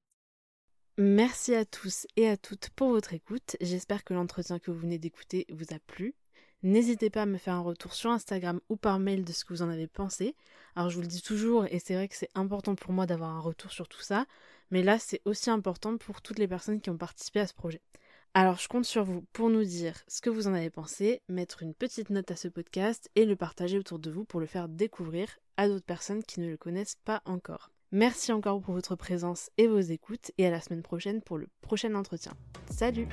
[0.97, 3.57] Merci à tous et à toutes pour votre écoute.
[3.61, 6.15] J'espère que l'entretien que vous venez d'écouter vous a plu.
[6.65, 9.53] N'hésitez pas à me faire un retour sur Instagram ou par mail de ce que
[9.53, 10.35] vous en avez pensé.
[10.75, 13.37] Alors je vous le dis toujours et c'est vrai que c'est important pour moi d'avoir
[13.37, 14.25] un retour sur tout ça,
[14.71, 17.83] mais là c'est aussi important pour toutes les personnes qui ont participé à ce projet.
[18.33, 21.63] Alors je compte sur vous pour nous dire ce que vous en avez pensé, mettre
[21.63, 24.71] une petite note à ce podcast et le partager autour de vous pour le faire
[24.71, 27.73] découvrir à d'autres personnes qui ne le connaissent pas encore.
[27.93, 31.47] Merci encore pour votre présence et vos écoutes et à la semaine prochaine pour le
[31.61, 32.33] prochain entretien.
[32.71, 33.07] Salut